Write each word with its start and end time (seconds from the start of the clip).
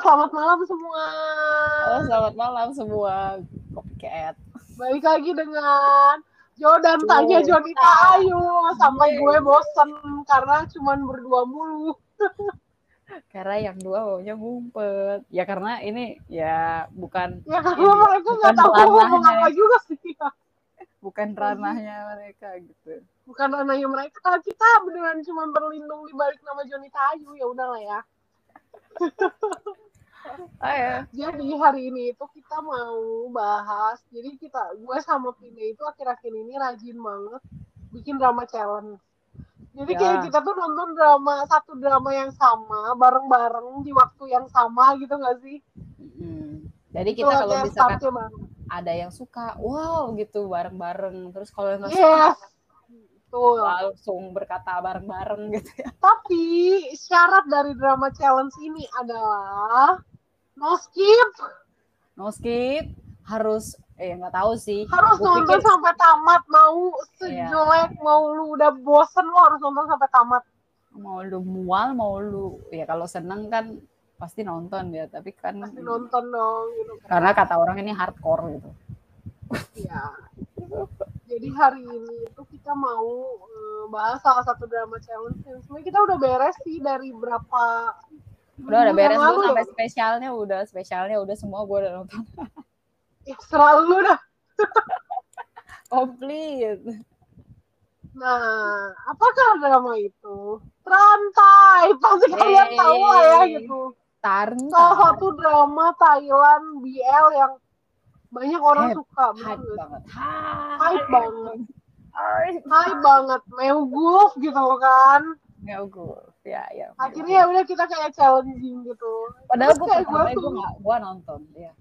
selamat 0.00 0.30
malam 0.32 0.60
semua. 0.64 1.04
Halo, 1.84 1.98
selamat 2.08 2.34
malam 2.34 2.68
semua 2.72 3.14
copycat. 3.76 4.34
Balik 4.80 5.04
lagi 5.04 5.30
dengan 5.36 6.16
Jo 6.56 6.76
dan 6.80 7.00
Tanya 7.04 7.40
Jonita 7.44 8.16
Ayu 8.16 8.40
sampai 8.80 9.16
gue 9.20 9.36
bosen 9.44 9.90
karena 10.24 10.64
cuman 10.72 10.98
berdua 11.04 11.44
mulu. 11.44 11.92
karena 13.32 13.72
yang 13.72 13.76
dua 13.76 14.04
maunya 14.08 14.32
ngumpet. 14.36 15.20
Ya 15.28 15.44
karena 15.44 15.84
ini 15.84 16.16
ya 16.32 16.88
bukan 16.96 17.44
Ya 17.44 17.60
karena 17.60 17.84
ini, 17.84 18.00
mereka 18.00 18.30
nggak 18.40 18.54
tahu 18.56 18.72
ngomong 18.72 19.24
apa 19.24 19.48
juga 19.52 19.78
sih. 19.84 20.00
bukan 21.00 21.32
ranahnya 21.32 22.12
mereka 22.12 22.56
gitu. 22.60 23.04
Bukan 23.28 23.48
ranahnya 23.52 23.88
mereka. 23.88 24.36
Kita 24.40 24.68
beneran 24.84 25.20
cuma 25.24 25.48
berlindung 25.52 26.08
di 26.08 26.12
balik 26.16 26.40
nama 26.40 26.64
Jonita 26.64 27.00
Ayu 27.16 27.36
ya 27.36 27.46
udahlah 27.48 27.80
ya. 27.84 28.00
Ayo. 30.60 31.08
Jadi 31.16 31.46
hari 31.56 31.88
ini 31.88 32.12
itu 32.12 32.24
kita 32.36 32.60
mau 32.60 33.28
bahas. 33.32 34.00
Jadi 34.12 34.36
kita, 34.36 34.76
gue 34.76 34.98
sama 35.00 35.32
Pine 35.40 35.72
itu 35.72 35.80
akhir-akhir 35.80 36.32
ini 36.32 36.60
rajin 36.60 36.98
banget 37.00 37.42
bikin 37.90 38.20
drama 38.20 38.44
challenge. 38.44 39.00
Jadi 39.70 39.92
Ya. 39.94 39.98
kayak 40.02 40.18
kita 40.28 40.38
tuh 40.42 40.54
nonton 40.58 40.98
drama 40.98 41.46
satu 41.46 41.78
drama 41.78 42.10
yang 42.10 42.34
sama 42.34 42.92
bareng-bareng 42.98 43.86
di 43.86 43.94
waktu 43.94 44.24
yang 44.34 44.46
sama 44.50 44.98
gitu 44.98 45.14
gak 45.14 45.38
sih? 45.46 45.62
Mm. 46.18 46.66
Jadi 46.90 47.10
kita 47.14 47.46
kalau 47.46 47.62
misalkan 47.62 48.02
bareng. 48.02 48.34
ada 48.66 48.92
yang 48.92 49.14
suka, 49.14 49.54
wow 49.62 50.10
gitu 50.18 50.50
bareng-bareng. 50.50 51.30
Terus 51.30 51.48
kalau 51.54 51.78
yang 51.78 51.86
suka 51.86 52.34
Yes. 52.34 52.38
Tuh. 53.30 53.62
langsung 53.62 54.34
berkata 54.34 54.82
bareng-bareng 54.82 55.54
gitu 55.54 55.70
ya. 55.86 55.94
Tapi 56.02 56.42
syarat 56.98 57.46
dari 57.46 57.78
drama 57.78 58.10
challenge 58.10 58.58
ini 58.58 58.82
adalah 58.98 60.02
no 60.60 60.76
skip, 60.76 61.30
No 62.14 62.28
skip 62.28 62.84
harus 63.24 63.64
eh 63.96 64.12
nggak 64.12 64.30
tahu 64.30 64.52
sih. 64.56 64.84
harus 64.86 65.16
Gua 65.16 65.26
nonton 65.34 65.56
pikir- 65.56 65.66
sampai 65.66 65.92
tamat. 65.94 66.42
Mau 66.46 66.92
Iya. 67.22 67.48
sejelek, 67.48 67.90
mau 67.98 68.22
lu 68.28 68.54
udah 68.54 68.70
bosen 68.78 69.24
lo 69.24 69.38
harus 69.40 69.58
nonton 69.58 69.86
sampai 69.86 70.10
tamat. 70.10 70.42
mau 70.92 71.22
lu 71.22 71.38
mual 71.40 71.94
mau 71.94 72.18
lu 72.18 72.44
ya 72.68 72.82
kalau 72.82 73.06
seneng 73.06 73.46
kan 73.46 73.78
pasti 74.16 74.42
nonton 74.42 74.90
ya 74.90 75.06
tapi 75.06 75.30
kan 75.32 75.54
Pasti 75.56 75.78
nonton 75.80 76.24
dong 76.28 76.66
gitu 76.74 76.92
kan. 76.98 77.06
karena 77.08 77.30
kata 77.32 77.54
orang 77.56 77.78
ini 77.78 77.92
hardcore 77.92 78.44
gitu 78.52 78.70
Iya. 79.78 80.02
Jadi 81.24 81.48
hari 81.52 81.82
ini 81.82 82.26
itu 82.26 82.42
kita 82.44 82.74
mau 82.74 83.06
eh, 83.38 83.84
bahas 83.86 84.18
salah 84.18 84.42
satu 84.42 84.66
drama 84.66 84.98
challenge 84.98 85.38
yang 85.44 85.62
sebenarnya 85.62 85.86
kita 85.86 85.98
udah 86.02 86.16
beres 86.16 86.56
sih 86.60 86.78
dari 86.80 87.10
berapa 87.12 87.62
udah 88.66 88.80
udah 88.88 88.94
beres 88.94 89.18
lu 89.18 89.40
sampai 89.46 89.64
ya. 89.64 89.70
spesialnya 89.72 90.30
udah 90.34 90.60
spesialnya 90.68 91.16
udah 91.20 91.36
semua 91.36 91.64
gue 91.64 91.76
udah 91.86 91.92
nonton 92.02 92.22
Ya, 93.28 93.36
selalu 93.46 94.00
dah. 94.08 94.20
komplit 95.92 96.80
Nah, 98.10 98.90
apakah 99.06 99.62
drama 99.62 99.94
itu? 99.94 100.58
Terantai, 100.82 101.94
pasti 102.02 102.26
kalian 102.34 102.68
Yeay. 102.74 102.78
tahu 102.80 103.00
lah 103.06 103.20
ya 103.22 103.40
gitu. 103.60 103.80
Salah 103.94 104.18
Tarnta 104.20 104.84
satu 104.98 105.26
drama 105.38 105.94
Thailand 105.96 106.64
BL 106.84 107.26
yang 107.38 107.52
banyak 108.30 108.60
orang 108.60 108.92
Hype, 108.92 108.98
suka, 109.00 109.26
hype 109.40 109.64
banget 109.74 110.02
Hype 110.80 111.08
banget. 111.08 111.58
hype 112.66 113.00
banget, 113.00 113.42
Meuguf 113.48 114.30
gitu 114.42 114.64
kan. 114.76 115.22
gue 115.64 116.20
ya 116.50 116.64
ya 116.74 116.86
Akhirnya 116.98 117.34
ya 117.36 117.44
udah 117.46 117.62
kita 117.62 117.84
kayak 117.86 118.10
challenging 118.10 118.82
gitu. 118.82 119.12
padahal 119.46 119.70
gue 119.72 119.86
pertama 119.86 120.30
tuh- 120.30 120.50
gue 120.50 120.66
gue 120.82 120.96
nonton 120.98 121.40
ya 121.54 121.72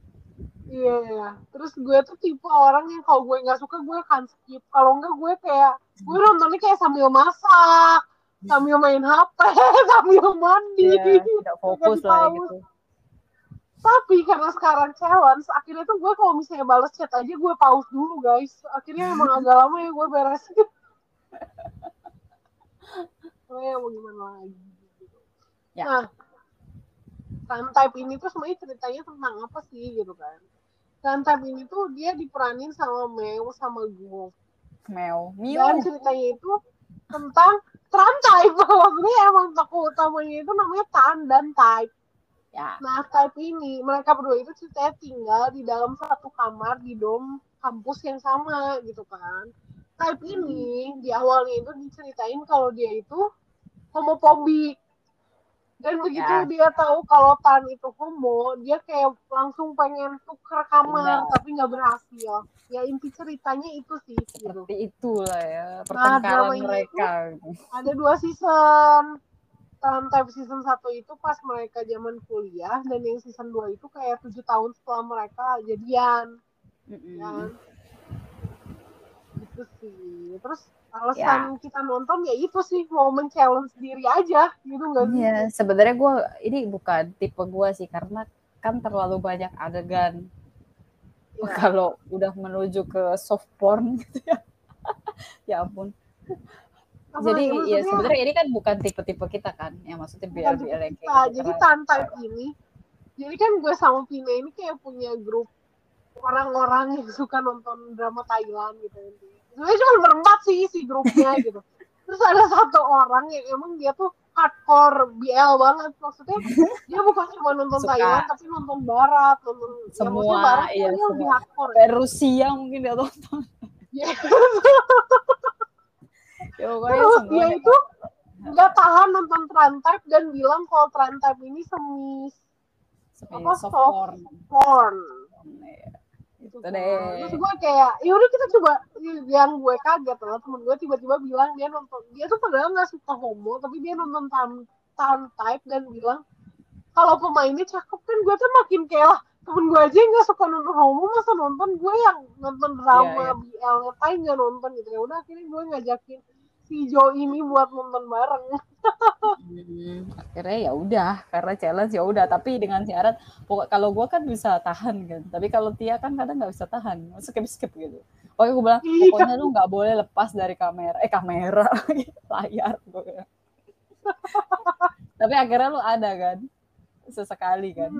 Iya, 0.69 0.95
iya. 1.01 1.29
Terus 1.49 1.73
gue 1.73 1.97
tuh 2.05 2.13
tipe 2.21 2.45
orang 2.45 2.85
yang 2.85 3.01
kalau 3.01 3.25
gue 3.25 3.41
nggak 3.41 3.57
suka 3.57 3.81
gue 3.81 3.97
akan 4.05 4.29
skip. 4.29 4.61
Kalau 4.69 5.01
enggak 5.01 5.17
gue 5.17 5.33
kayak 5.41 5.73
gue 5.97 6.13
nontonnya 6.15 6.61
kayak 6.61 6.77
sambil 6.77 7.09
masak, 7.09 8.05
sambil 8.45 8.77
main 8.77 9.01
HP, 9.01 9.39
sambil 9.97 10.29
mandi. 10.37 10.93
ya 10.93 11.01
tidak 11.25 11.57
fokus 11.57 12.05
lah 12.05 12.29
gitu 12.29 12.61
Tapi 13.81 14.21
karena 14.21 14.53
sekarang 14.53 14.93
challenge, 14.93 15.49
akhirnya 15.49 15.89
tuh 15.89 15.97
gue 15.97 16.11
kalau 16.13 16.37
misalnya 16.37 16.69
balas 16.69 16.93
chat 16.93 17.09
aja 17.09 17.33
gue 17.33 17.53
pause 17.57 17.89
dulu 17.89 18.21
guys. 18.21 18.53
Akhirnya 18.77 19.09
emang 19.09 19.25
agak 19.41 19.55
lama 19.57 19.77
ya 19.81 19.89
gue 19.89 20.05
beresin. 20.05 20.53
Ya 23.49 23.75
mau 23.81 23.89
gimana 23.89 24.21
lagi. 24.37 24.53
gitu. 25.01 25.17
Ya. 25.73 25.85
Nah, 25.85 26.05
Time 27.49 27.69
Type 27.73 27.95
ini 27.97 28.13
tuh 28.21 28.29
sebenarnya 28.29 28.61
ceritanya 28.61 29.01
tentang 29.01 29.33
apa 29.41 29.59
sih 29.73 29.97
gitu 29.97 30.13
kan. 30.13 30.37
Time 31.01 31.25
Type 31.25 31.43
ini 31.49 31.65
tuh 31.65 31.89
dia 31.97 32.13
diperanin 32.13 32.69
sama 32.77 33.09
Meo 33.09 33.49
sama 33.57 33.89
Gu. 33.89 34.29
Mel 34.89 35.33
Dan 35.33 35.41
Miu 35.41 35.81
ceritanya 35.81 36.25
itu 36.37 36.51
tentang 37.09 37.53
Tran 37.89 38.15
Type. 38.21 38.53
Maksudnya 38.85 39.17
emang 39.33 39.47
tokoh 39.57 39.89
utamanya 39.89 40.45
itu 40.45 40.51
namanya 40.53 40.85
Tan 40.93 41.17
dan 41.25 41.45
Type. 41.57 41.93
ya 42.53 42.77
Nah, 42.81 43.01
Type 43.09 43.37
ini, 43.41 43.81
mereka 43.81 44.13
berdua 44.13 44.37
itu 44.37 44.53
ceritanya 44.53 44.93
tinggal 45.01 45.43
di 45.49 45.61
dalam 45.65 45.97
satu 45.97 46.29
kamar 46.33 46.77
di 46.85 46.93
dom 46.93 47.41
kampus 47.65 48.05
yang 48.05 48.21
sama 48.21 48.77
gitu 48.85 49.01
kan. 49.09 49.49
Type 49.99 50.23
ini 50.23 50.95
di 51.03 51.11
awalnya 51.11 51.59
itu 51.59 51.71
diceritain 51.75 52.39
kalau 52.47 52.71
dia 52.71 52.95
itu 52.95 53.19
homofobik. 53.91 54.79
Dan 55.79 55.95
begitu 56.03 56.27
Ya. 56.27 56.43
dia 56.43 56.67
tahu 56.75 57.07
kalau 57.07 57.39
Tan 57.39 57.63
itu 57.71 57.87
homo, 57.95 58.51
dia 58.59 58.83
kayak 58.83 59.15
langsung 59.31 59.71
pengen 59.79 60.19
tuker 60.27 60.67
kamar, 60.67 61.23
tapi 61.31 61.55
nggak 61.55 61.71
berhasil. 61.71 62.43
Ya 62.67 62.83
inti 62.83 63.07
ceritanya 63.15 63.71
itu 63.71 63.95
sih. 64.03 64.19
Gitu. 64.19 64.43
seperti 64.43 64.91
itulah 64.91 65.39
ya 65.39 65.67
Nah, 65.79 65.87
pertengkaran 65.87 66.51
dramanya 66.51 66.63
mereka 66.67 67.05
Ada 67.71 67.91
dua 67.95 68.13
season. 68.19 69.23
Tan 69.79 70.11
Type 70.11 70.27
season 70.35 70.59
1 70.59 70.91
itu 70.91 71.15
pas 71.23 71.39
mereka 71.47 71.79
zaman 71.87 72.19
kuliah, 72.27 72.83
dan 72.83 72.99
yang 72.99 73.15
season 73.23 73.47
2 73.47 73.71
itu 73.71 73.87
kayak 73.87 74.19
tujuh 74.19 74.43
tahun 74.43 74.75
setelah 74.75 75.03
mereka 75.07 75.63
jadian. 75.63 76.43
Mm-mm. 76.91 77.21
kan 77.21 77.47
gitu 79.59 79.67
sih 79.77 79.93
terus 80.39 80.61
alasan 80.89 81.59
kita 81.59 81.79
nonton 81.81 82.23
ya 82.23 82.33
itu 82.33 82.59
sih 82.61 82.87
mau 82.87 83.11
men-challenge 83.11 83.75
diri 83.75 84.01
aja 84.01 84.49
gitu 84.61 84.79
nggak 84.81 85.05
sih 85.05 85.19
Iya, 85.19 85.35
sebenarnya 85.49 85.93
gue 85.93 86.13
ini 86.43 86.59
bukan 86.65 87.11
tipe 87.13 87.43
gue 87.45 87.69
sih 87.73 87.85
karena 87.85 88.23
kan 88.57 88.79
terlalu 88.79 89.19
banyak 89.19 89.51
adegan 89.53 90.25
Ya. 91.35 91.55
kalau 91.55 91.95
udah 92.09 92.31
menuju 92.33 92.83
ke 92.83 93.15
soft 93.15 93.47
porn 93.55 93.95
gitu 93.97 94.19
ya. 94.27 94.43
ya 95.47 95.55
ampun. 95.63 95.95
Apalagi 97.09 97.23
Jadi 97.23 97.43
ya 97.47 97.53
maksudnya 97.55 97.83
sebenarnya 97.87 98.21
ini 98.21 98.33
kan 98.33 98.47
bukan 98.49 98.75
tipe-tipe 98.77 99.25
kita 99.29 99.51
kan, 99.53 99.71
yang 99.81 99.97
maksudnya 99.97 100.27
biar 100.27 100.59
biar 100.59 100.79
yang 100.83 100.93
kayak 100.93 100.99
gitu. 100.99 101.31
jadi 101.33 101.51
Karena- 101.53 101.61
Tan 101.63 101.79
Type 101.87 102.11
ini 102.21 102.47
jadi 103.15 103.35
kan 103.35 103.51
gue 103.55 103.73
sama 103.73 104.03
Pina 104.03 104.27
ini 104.29 104.51
kayak 104.51 104.83
punya 104.83 105.15
grup 105.15 105.47
orang-orang 106.19 106.99
yang 106.99 107.07
suka 107.07 107.39
nonton 107.39 107.95
drama 107.95 108.19
Thailand 108.25 108.75
gitu 108.81 108.99
sebenarnya 109.59 109.75
cuma 109.75 109.93
berempat 110.07 110.37
sih 110.47 110.59
si 110.71 110.79
grupnya 110.87 111.35
gitu 111.45 111.59
terus 112.07 112.21
ada 112.23 112.47
satu 112.47 112.79
orang 112.79 113.27
yang 113.27 113.43
emang 113.59 113.75
dia 113.75 113.91
tuh 113.91 114.07
hardcore 114.31 115.11
BL 115.19 115.51
banget 115.59 115.91
maksudnya 115.99 116.39
dia 116.87 117.01
bukan 117.03 117.27
cuma 117.35 117.51
nonton 117.59 117.83
Suka. 117.83 117.91
Thailand 117.91 118.23
tapi 118.23 118.43
nonton 118.47 118.79
Barat 118.87 119.37
nonton 119.43 119.69
ya 119.83 119.91
Semua, 119.91 120.15
maksudnya 120.15 120.39
Barat 120.39 120.69
iya, 120.71 120.87
dia 120.95 121.05
lebih 121.11 121.27
semua. 121.27 121.33
hardcore 121.35 121.73
ya. 121.75 121.85
Rusia 121.91 122.47
mungkin 122.55 122.79
dia 122.79 122.95
tonton. 122.95 123.39
Ya. 123.89 124.05
Ya 126.61 126.69
Terus 126.69 127.15
dia 127.25 127.47
itu 127.57 127.75
nggak 128.39 128.71
tahan 128.77 129.09
nonton 129.11 129.41
Trantap 129.49 129.99
dan 130.07 130.29
bilang 130.29 130.63
kalau 130.69 130.87
Trantap 130.93 131.35
ini 131.41 131.65
semi 131.65 132.29
Seperti 133.17 133.43
apa, 133.43 133.51
soft 133.57 133.73
porn. 133.75 134.13
porn. 134.47 134.95
Ya, 135.59 135.75
kan. 135.89 135.98
Deh. 136.67 137.23
Terus 137.23 137.33
gue 137.39 137.53
kayak, 137.63 137.91
ya 138.03 138.11
udah 138.11 138.29
kita 138.29 138.45
coba. 138.59 138.71
Yang 139.25 139.51
gue 139.63 139.75
kaget 139.79 140.19
lah, 140.19 140.39
temen 140.43 140.61
gue 140.67 140.75
tiba-tiba 140.75 141.15
bilang 141.23 141.55
dia 141.55 141.67
nonton, 141.71 142.01
dia 142.11 142.27
tuh 142.27 142.39
padahal 142.43 142.75
nggak 142.75 142.89
suka 142.91 143.13
homo, 143.15 143.57
tapi 143.63 143.79
dia 143.79 143.95
nonton 143.95 144.27
tan 144.27 144.67
tan 144.99 145.31
type 145.39 145.63
dan 145.63 145.87
bilang 145.87 146.27
kalau 146.91 147.15
pemainnya 147.15 147.63
cakep 147.63 147.99
kan 148.03 148.17
gue 148.19 148.35
tuh 148.35 148.51
makin 148.59 148.81
kayak 148.91 149.07
lah 149.15 149.19
temen 149.47 149.71
gue 149.71 149.79
aja 149.79 149.95
yang 149.95 150.11
nggak 150.11 150.27
suka 150.27 150.45
nonton 150.51 150.75
homo 150.75 151.03
masa 151.07 151.31
nonton 151.39 151.69
gue 151.79 151.93
yang 152.03 152.19
nonton 152.43 152.71
drama 152.75 153.19
Iya, 153.23 153.33
BL 153.39 153.75
ngapain 153.87 154.17
nggak 154.19 154.37
nonton 154.37 154.69
gitu 154.75 154.89
ya 154.91 154.99
udah 154.99 155.17
akhirnya 155.23 155.45
gue 155.47 155.61
ngajakin 155.71 156.19
si 156.67 156.75
Jo 156.91 157.15
ini 157.15 157.39
buat 157.41 157.71
nonton 157.71 158.03
bareng 158.11 158.43
Hmm, 159.49 160.07
akhirnya 160.21 160.57
ya 160.69 160.71
udah 160.73 161.13
karena 161.27 161.53
challenge 161.55 161.93
ya 161.93 162.03
udah. 162.03 162.25
Tapi 162.25 162.59
dengan 162.59 162.81
syarat 162.83 163.19
pokok 163.45 163.67
kalau 163.67 163.91
gue 163.91 164.05
kan 164.07 164.21
bisa 164.23 164.59
tahan 164.63 164.95
kan. 165.07 165.21
Tapi 165.27 165.47
kalau 165.51 165.71
Tia 165.75 165.99
kan 165.99 166.15
kadang 166.15 166.39
nggak 166.39 166.51
bisa 166.55 166.65
tahan. 166.65 167.11
Skip 167.19 167.45
skip 167.45 167.71
gitu. 167.75 167.99
Pokoknya 168.35 168.51
gue 168.55 168.63
bilang 168.63 168.81
Iya. 168.87 169.03
pokoknya 169.11 169.35
lu 169.35 169.45
nggak 169.51 169.69
boleh 169.69 169.93
lepas 169.99 170.29
dari 170.31 170.55
kamera 170.55 170.95
eh 171.03 171.11
kamera 171.11 171.67
layar 172.31 172.79
gue 172.87 173.19
tapi 175.19 175.33
akhirnya 175.35 175.69
lu 175.75 175.81
ada 175.83 176.11
kan? 176.15 176.37
Sesekali 177.11 177.75
kan? 177.75 177.91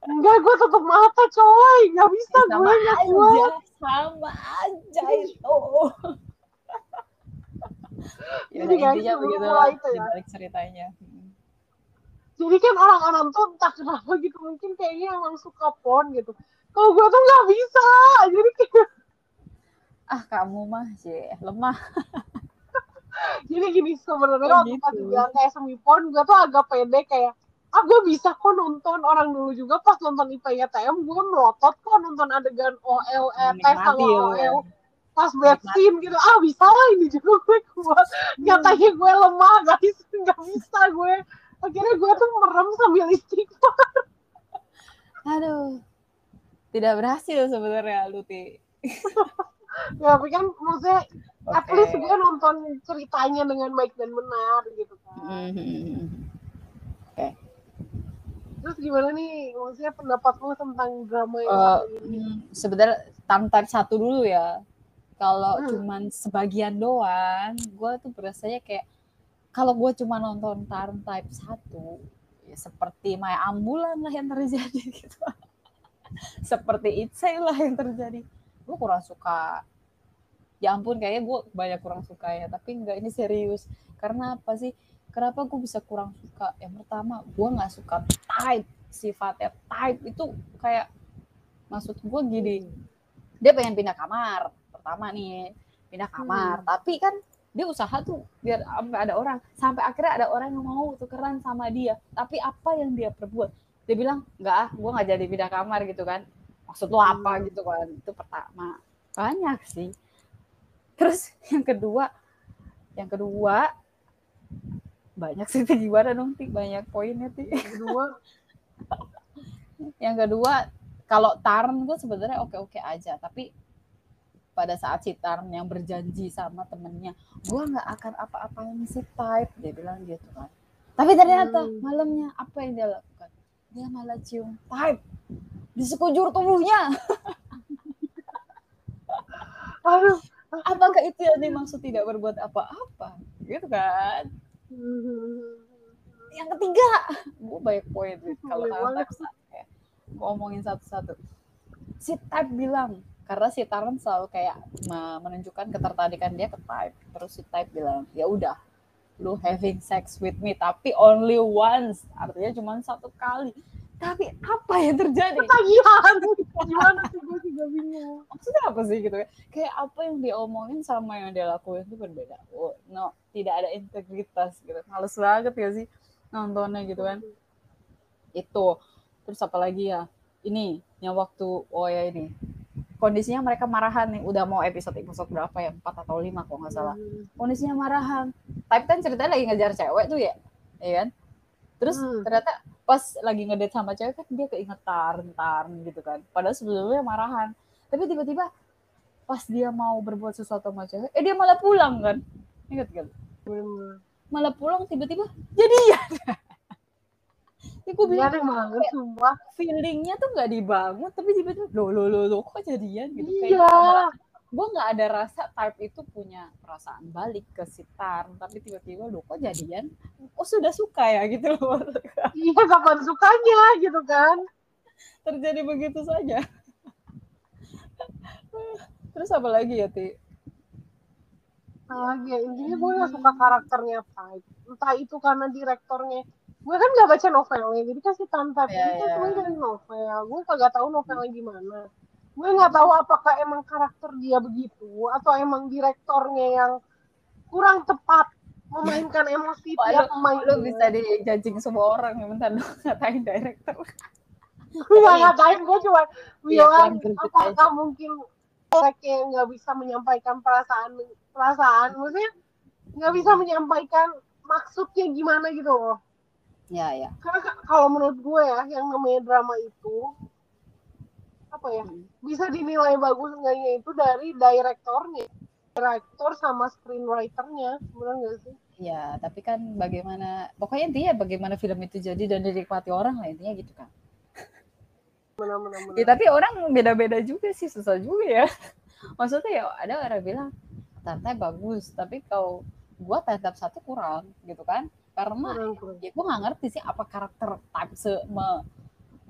Enggak 0.00 0.36
gue 0.40 0.54
tutup 0.64 0.80
mata 0.80 1.24
coy. 1.28 1.80
Nggak 1.92 2.08
bisa 2.08 2.38
sama 2.48 2.64
gue 2.64 2.76
nggak 2.80 2.98
aja 2.98 3.12
kuat 3.12 3.54
sama 3.76 4.30
aja 4.32 5.04
itu 5.12 5.56
ya 8.50 8.62
Jadi 8.62 8.74
guys, 8.76 8.94
intinya 8.94 9.12
sebelum 9.12 9.22
begitu 9.22 9.44
mulai 9.44 9.70
itu 9.70 9.86
ya. 9.86 9.94
dibalik 9.96 10.26
ceritanya 10.26 10.86
Hmm. 10.96 11.28
jadi 12.36 12.56
kan 12.58 12.74
orang-orang 12.74 13.26
tuh 13.30 13.44
entah 13.50 13.72
kenapa 13.72 14.10
gitu 14.16 14.36
mungkin 14.38 14.70
kayaknya 14.74 15.08
emang 15.12 15.36
suka 15.36 15.76
pon 15.78 16.08
gitu 16.10 16.32
kalau 16.70 16.90
gue 16.90 17.04
tuh 17.04 17.20
nggak 17.20 17.44
bisa 17.46 17.86
jadi 18.26 18.50
kayak 18.56 18.88
ah 20.12 20.22
kamu 20.26 20.60
mah 20.64 20.86
sih 20.96 21.20
lemah 21.38 21.76
jadi 23.50 23.66
gini 23.70 23.92
sebenarnya 23.94 24.48
Oh, 24.48 24.56
waktu 24.58 24.72
gitu. 24.72 24.80
pas 24.80 24.94
bilang 24.96 25.30
kayak 25.30 25.50
semi 25.50 25.76
pon 25.76 26.08
gue 26.08 26.22
tuh 26.22 26.38
agak 26.38 26.64
pede 26.66 27.00
kayak 27.04 27.32
ah 27.70 27.82
gue 27.84 28.00
bisa 28.04 28.32
kok 28.32 28.52
nonton 28.52 28.98
orang 29.00 29.30
dulu 29.30 29.52
juga 29.52 29.78
pas 29.78 29.94
nonton 30.00 30.32
IPYTM 30.32 30.96
gue 30.96 31.22
melotot 31.22 31.74
kok 31.76 31.98
nonton 31.98 32.26
adegan 32.28 32.74
OL 32.80 33.24
eh, 33.36 33.52
tes 33.60 33.76
sama. 33.76 34.00
OL 34.00 34.54
pas 35.14 35.30
bad 35.36 35.60
scene 35.74 35.96
gitu. 36.00 36.16
Ah 36.16 36.36
bisa 36.40 36.64
lah 36.64 36.86
ini 36.96 37.06
juga 37.10 37.38
gue 37.44 37.58
kuat 37.76 38.06
nyatanya 38.40 38.88
gue 38.94 39.12
lemah 39.12 39.56
guys. 39.66 39.98
Nggak 40.10 40.40
bisa 40.46 40.80
gue. 40.90 41.14
Akhirnya 41.60 41.94
gue 41.98 42.12
tuh 42.16 42.28
merem 42.40 42.68
sambil 42.78 43.06
istighfar 43.12 43.90
aduh. 45.26 45.80
Tidak 46.70 46.92
berhasil 46.94 47.50
sebenarnya 47.50 48.06
Luti. 48.08 48.54
Ya 49.98 50.18
tapi 50.18 50.34
kan 50.34 50.50
maksudnya 50.50 51.06
at 51.50 51.66
Oke. 51.66 51.74
least 51.78 51.94
gue 51.94 52.16
nonton 52.18 52.54
ceritanya 52.82 53.42
dengan 53.46 53.70
baik 53.74 53.94
dan 53.94 54.10
benar 54.10 54.62
gitu 54.74 54.94
kan. 55.06 55.50
Mhm. 55.54 56.28
terus 58.60 58.76
gimana 58.76 59.08
nih? 59.16 59.56
Maksudnya 59.56 59.92
pendapat 59.96 60.36
lu 60.36 60.52
tentang 60.52 60.90
drama 61.08 61.38
yang 61.40 61.48
satu 61.48 61.86
ini? 61.96 62.18
hmm, 62.20 62.34
sebenarnya 62.52 62.98
tantar 63.24 63.64
satu 63.64 63.96
dulu 63.96 64.20
ya 64.28 64.60
kalau 65.20 65.60
Hmm. 65.60 65.68
cuman 65.68 66.02
sebagian 66.08 66.80
doang 66.80 67.52
gue 67.60 67.92
tuh 68.00 68.08
berasanya 68.08 68.64
kayak 68.64 68.88
kalau 69.52 69.76
gue 69.76 69.92
cuma 70.00 70.16
nonton 70.16 70.64
Tarn 70.64 71.04
Type 71.04 71.28
1 71.28 72.00
ya 72.48 72.56
seperti 72.56 73.20
Maya 73.20 73.44
Ambulan 73.52 74.00
lah 74.00 74.08
yang 74.08 74.26
terjadi 74.26 74.80
gitu. 75.04 75.20
Seperti 76.40 77.06
Itsei 77.06 77.36
lah 77.38 77.54
yang 77.54 77.76
terjadi. 77.76 78.24
Gue 78.64 78.76
kurang 78.80 79.04
suka. 79.04 79.62
Ya 80.58 80.72
ampun 80.72 80.96
kayaknya 80.96 81.22
gue 81.24 81.38
banyak 81.52 81.80
kurang 81.84 82.02
suka 82.02 82.32
ya 82.32 82.48
tapi 82.48 82.80
enggak 82.80 82.96
ini 82.98 83.10
serius. 83.12 83.68
Karena 84.00 84.40
apa 84.40 84.56
sih? 84.56 84.72
Kenapa 85.10 85.44
gue 85.44 85.58
bisa 85.60 85.82
kurang 85.84 86.14
suka? 86.16 86.54
Yang 86.62 86.82
pertama 86.82 87.22
gue 87.26 87.48
nggak 87.50 87.70
suka 87.70 87.96
type 88.24 88.66
sifatnya 88.90 89.50
type 89.68 90.00
itu 90.06 90.24
kayak 90.58 90.88
maksud 91.68 91.98
gue 91.98 92.20
gini. 92.26 92.56
Dia 93.38 93.52
pengen 93.52 93.74
pindah 93.74 93.94
kamar 93.94 94.50
pertama 94.80 95.12
nih 95.12 95.52
pindah 95.92 96.08
kamar. 96.08 96.64
Tapi 96.64 96.96
kan 96.96 97.12
dia 97.52 97.68
usaha 97.68 97.92
tuh 98.00 98.24
biar 98.40 98.64
sampai 98.64 98.98
ada 99.04 99.14
orang. 99.20 99.38
Sampai 99.52 99.84
akhirnya 99.84 100.24
ada 100.24 100.26
orang 100.32 100.56
yang 100.56 100.64
mau 100.64 100.96
tukeran 100.96 101.44
sama 101.44 101.68
dia. 101.68 102.00
Tapi 102.16 102.40
apa 102.40 102.70
yang 102.80 102.96
dia 102.96 103.12
perbuat? 103.12 103.52
Dia 103.84 103.96
bilang 103.98 104.24
nggak 104.40 104.56
ah 104.56 104.68
gue 104.72 104.90
nggak 104.96 105.08
jadi 105.12 105.24
pindah 105.28 105.50
kamar 105.52 105.80
gitu 105.84 106.02
kan. 106.08 106.24
Maksud 106.64 106.88
lo 106.88 107.04
apa 107.04 107.44
gitu 107.44 107.60
kan? 107.60 107.86
Itu 107.92 108.16
pertama. 108.16 108.80
Banyak 109.12 109.60
sih. 109.68 109.92
Terus 110.96 111.36
yang 111.52 111.60
kedua 111.60 112.08
yang 112.96 113.12
kedua 113.12 113.76
banyak 115.20 115.46
sih 115.52 115.62
gimana 115.68 116.16
dong 116.16 116.32
Ti? 116.32 116.48
banyak 116.48 116.88
poinnya 116.88 117.28
Ti. 117.28 117.44
kedua? 117.76 118.16
Yang 120.00 120.16
kedua 120.24 120.52
kalau 121.10 121.34
Tarn 121.42 121.74
gue 121.84 121.96
sebenarnya 121.98 122.38
oke 122.40 122.56
oke 122.56 122.78
aja. 122.78 123.18
Tapi 123.18 123.50
pada 124.60 124.76
saat 124.76 125.00
si 125.00 125.16
Tarn 125.16 125.48
yang 125.48 125.64
berjanji 125.64 126.28
sama 126.28 126.68
temennya 126.68 127.16
gue 127.48 127.62
nggak 127.64 127.86
akan 127.96 128.12
apa-apain 128.20 128.76
si 128.84 129.00
Type 129.16 129.48
dia 129.56 129.72
bilang 129.72 130.04
gitu 130.04 130.20
kan. 130.36 130.52
Tapi 131.00 131.16
ternyata 131.16 131.64
Hmm. 131.64 131.80
malamnya 131.80 132.28
apa 132.36 132.60
yang 132.60 132.72
dia 132.76 132.86
lakukan? 132.92 133.30
Dia 133.72 133.86
malah 133.88 134.20
cium 134.20 134.52
Type 134.68 135.00
di 135.72 135.84
sekujur 135.88 136.28
tubuhnya. 136.28 136.92
Aduh. 139.88 140.20
Apakah 140.50 141.06
itu 141.06 141.22
yang 141.22 141.38
dimaksud 141.40 141.78
tidak 141.80 142.04
berbuat 142.04 142.36
apa-apa? 142.36 143.16
Gitu 143.46 143.64
kan. 143.70 144.28
Yang 146.36 146.48
ketiga 146.58 146.90
gue 147.38 147.60
banyak 147.64 147.86
poin 147.94 148.18
Rit, 148.20 148.36
kalau 148.44 148.66
ya. 148.68 149.64
Ngomongin 150.10 150.60
satu-satu. 150.60 151.16
Si 152.02 152.18
Type 152.28 152.50
bilang 152.52 153.00
karena 153.30 153.46
si 153.54 153.62
Tarn 153.62 153.94
selalu 153.94 154.26
kayak 154.26 154.58
me- 154.90 155.20
menunjukkan 155.22 155.70
ketertarikan 155.70 156.34
dia 156.34 156.50
ke 156.50 156.58
Type. 156.66 156.98
Terus 157.14 157.30
si 157.30 157.46
Type 157.46 157.70
bilang 157.70 158.02
ya 158.10 158.26
udah 158.26 158.58
lu 159.22 159.38
having 159.38 159.78
sex 159.78 160.18
with 160.18 160.34
me 160.42 160.50
tapi 160.58 160.90
only 160.98 161.38
once. 161.38 162.02
Artinya 162.18 162.50
cuma 162.58 162.82
satu 162.82 163.06
kali. 163.14 163.54
Tapi 164.02 164.34
apa 164.42 164.74
yang 164.82 164.98
terjadi? 164.98 165.38
Ketagihan 165.38 166.14
gimana 166.66 167.00
sih 167.06 167.20
gue 167.22 167.38
juga 167.46 167.64
bingung. 167.70 168.26
Maksudnya 168.26 168.62
apa 168.66 168.80
sih 168.82 168.98
gitu? 168.98 169.14
Ya 169.14 169.26
kayak 169.54 169.72
apa 169.78 170.00
yang 170.10 170.16
dia 170.18 170.34
omongin 170.34 170.80
sama 170.82 171.22
yang 171.22 171.30
dia 171.30 171.46
lakuin 171.46 171.86
itu 171.86 171.94
berbeda. 171.94 172.34
Oh, 172.50 172.74
no 172.90 173.14
tidak 173.30 173.62
ada 173.62 173.68
integritas 173.70 174.58
gitu. 174.66 174.80
Males 174.90 175.14
banget 175.14 175.54
ya 175.54 175.70
sih 175.70 175.86
nontonnya 176.34 176.82
gitu 176.82 177.06
kan? 177.06 177.22
Itu. 178.34 178.82
Terus 179.22 179.38
apa 179.38 179.54
lagi 179.54 179.94
ya? 179.94 180.10
Ini 180.42 180.82
yang 180.98 181.14
waktu 181.14 181.46
oh 181.70 181.86
ya 181.86 182.10
ini 182.10 182.34
kondisinya 183.00 183.40
mereka 183.40 183.64
marahan 183.64 184.12
nih 184.12 184.22
udah 184.22 184.44
mau 184.44 184.60
episode 184.60 184.94
episode 185.00 185.32
berapa 185.32 185.56
ya? 185.56 185.70
Empat 185.72 186.04
atau 186.04 186.20
lima 186.20 186.44
kalau 186.44 186.62
nggak 186.62 186.74
salah. 186.76 186.96
Kondisinya 187.34 187.74
marahan. 187.74 188.30
Type 188.68 188.86
kan 188.86 188.98
ceritanya 189.00 189.34
lagi 189.34 189.44
ngejar 189.48 189.72
cewek 189.72 190.04
tuh 190.06 190.20
ya 190.20 190.36
iya 190.78 191.04
kan? 191.04 191.08
Terus 191.80 191.96
Hmm. 191.96 192.20
ternyata 192.22 192.50
pas 192.84 193.02
lagi 193.24 193.42
ngedate 193.48 193.72
sama 193.72 193.96
cewek 193.96 194.14
kan 194.14 194.26
dia 194.28 194.46
keingetan 194.46 195.32
tarn 195.32 195.70
gitu 195.88 196.00
kan. 196.04 196.20
Padahal 196.30 196.52
sebelumnya 196.52 197.00
marahan. 197.00 197.56
Tapi 197.88 198.04
tiba-tiba 198.06 198.52
pas 199.24 199.42
dia 199.48 199.72
mau 199.72 199.96
berbuat 199.98 200.36
sesuatu 200.36 200.68
sama 200.68 200.84
cewek 200.84 201.08
eh 201.10 201.22
dia 201.24 201.32
malah 201.32 201.56
pulang 201.56 202.04
kan? 202.04 202.16
Ingat 202.68 202.88
kan 202.92 203.06
malah 204.30 204.54
pulang 204.54 204.86
tiba-tiba 204.86 205.26
jadian 205.58 206.08
ya 207.88 207.92
gue 207.96 208.06
bilang 208.06 208.30
aneh 208.32 208.42
banget 208.44 208.82
sumpah. 208.92 209.34
feelingnya 209.56 210.14
tuh 210.20 210.28
nggak 210.36 210.50
dibangun 210.52 211.10
tapi 211.16 211.30
tiba-tiba 211.32 211.66
lo 211.72 211.88
lo 211.88 212.04
lo 212.06 212.20
lo 212.28 212.38
kok 212.44 212.62
jadian? 212.64 213.12
Gitu. 213.16 213.28
Kayak 213.40 213.56
iya. 213.56 214.06
gue 214.50 214.66
nggak 214.74 214.88
ada 214.98 215.06
rasa 215.22 215.42
type 215.54 215.78
itu 215.78 216.00
punya 216.10 216.50
perasaan 216.60 217.06
balik 217.14 217.46
ke 217.54 217.64
si 217.64 217.86
Tarn 217.94 218.36
tapi 218.36 218.60
tiba-tiba 218.60 219.08
lo 219.08 219.24
kok 219.24 219.40
jadian? 219.40 219.88
Oh 220.36 220.44
sudah 220.44 220.72
suka 220.74 221.04
ya? 221.08 221.22
Gitu 221.30 221.46
loh 221.56 221.80
iya 222.36 222.62
kapan 222.68 222.98
sukanya 223.00 223.62
gitu 223.80 224.00
kan. 224.04 224.36
Terjadi 225.24 225.60
begitu 225.64 226.00
saja. 226.04 226.44
Terus 229.10 229.30
apa 229.32 229.48
lagi 229.48 229.80
ya 229.80 229.88
ti? 229.88 230.16
Lagi 231.90 232.30
ya, 232.30 232.38
intinya 232.38 232.76
gue 232.78 232.90
gak 233.02 233.10
suka 233.10 233.30
karakternya 233.34 234.06
Type 234.14 234.46
entah 234.70 234.94
itu 234.94 235.16
karena 235.18 235.50
direktornya 235.50 236.22
gue 236.70 236.78
kan 236.78 236.90
gak 237.02 237.10
baca 237.10 237.28
novelnya 237.34 237.82
jadi 237.82 237.98
kan 237.98 238.14
si 238.14 238.24
Tan 238.30 238.54
Type 238.54 238.70
Iya, 238.70 238.78
ini 238.78 238.94
kan 238.94 238.94
iya. 238.94 239.14
sebenarnya 239.18 239.38
dari 239.42 239.54
novel. 239.58 240.18
Gue 240.30 240.40
kagak 240.46 240.70
tahu 240.70 240.86
novelnya 240.86 241.28
gimana. 241.34 241.78
Gue 242.38 242.50
nggak 242.54 242.70
tahu 242.70 242.90
apakah 242.94 243.34
emang 243.42 243.66
karakter 243.66 244.14
dia 244.22 244.38
begitu 244.38 245.10
atau 245.10 245.34
emang 245.34 245.66
direktornya 245.66 246.46
yang 246.62 246.72
kurang 247.50 247.82
tepat 247.82 248.30
memainkan 248.70 249.26
emosi 249.26 249.74
Wah, 249.74 249.90
tiap 249.90 250.06
pemain 250.14 250.38
lo 250.46 250.62
bisa 250.62 250.94
dijajing 250.94 251.58
semua 251.58 251.98
orang 251.98 252.22
ya 252.22 252.26
bentar 252.30 252.50
dong 252.54 252.62
ngatain 252.86 253.22
director. 253.26 253.76
Gue 254.70 254.98
gak 255.02 255.18
ngatain. 255.26 255.60
Gue 255.66 255.78
cuma 255.82 256.02
Iya, 256.06 256.46
bilang 256.46 256.70
kurang 256.70 256.94
greget 257.02 257.18
apakah 257.18 257.68
mungkin 257.74 258.10
mereka 258.70 259.14
nggak 259.26 259.46
bisa 259.50 259.70
menyampaikan 259.74 260.36
perasaan 260.38 260.94
perasaan 261.34 261.98
maksudnya 261.98 262.30
nggak 262.94 263.12
bisa 263.18 263.30
menyampaikan 263.34 264.06
maksudnya 264.46 265.10
gimana 265.10 265.50
gitu 265.50 265.74
loh 265.74 265.98
ya 266.70 266.88
ya 266.94 267.10
karena 267.22 267.40
ka- 267.42 267.60
kalau 267.66 267.86
menurut 267.90 268.18
gue 268.22 268.42
ya 268.46 268.60
yang 268.78 268.86
namanya 268.88 269.20
drama 269.26 269.54
itu 269.58 269.96
apa 271.50 271.68
ya 271.74 271.82
Hmm. 271.82 272.06
bisa 272.22 272.46
dinilai 272.46 272.94
bagus 272.94 273.30
enggaknya 273.34 273.70
itu 273.82 273.90
dari 273.92 274.28
direktornya 274.38 275.26
direktor 275.74 276.30
sama 276.38 276.70
screenwriternya 276.70 277.70
benar 277.94 278.14
nggak 278.22 278.36
sih 278.46 278.54
ya 278.80 279.18
tapi 279.18 279.40
kan 279.42 279.58
bagaimana 279.76 280.48
pokoknya 280.56 280.84
intinya 280.88 281.12
bagaimana 281.26 281.54
film 281.58 281.78
itu 281.84 281.96
jadi 282.00 282.22
dan 282.30 282.40
dinikmati 282.46 282.90
orang 282.94 283.18
lah 283.20 283.26
intinya 283.28 283.52
gitu 283.58 283.72
kan 283.74 283.90
benar 285.40 285.58
benar 285.58 285.80
benar 285.88 285.96
Ya, 285.98 286.04
tapi 286.04 286.24
orang 286.28 286.52
beda-beda 286.76 287.18
juga 287.24 287.48
sih, 287.56 287.68
susah 287.72 287.96
juga 287.96 288.28
ya. 288.28 288.46
Maksudnya 289.18 289.50
ya 289.50 289.64
ada 289.80 289.94
orang 290.04 290.20
bilang 290.20 290.48
Tante 291.00 291.32
bagus, 291.32 291.88
tapi 291.96 292.20
kalau 292.28 292.60
gua 293.00 293.24
tetap 293.24 293.56
satu 293.56 293.80
kurang 293.80 294.28
gitu 294.44 294.60
kan. 294.68 294.92
Karena 295.12 295.48
kurang 295.52 295.74
kurang. 295.76 295.96
ya 296.00 296.10
gue 296.10 296.24
nggak 296.24 296.40
ngerti 296.46 296.66
sih 296.74 296.82
apa 296.82 297.02
karakter 297.04 297.48
type 297.60 297.94
se 297.94 298.12
me- 298.30 298.64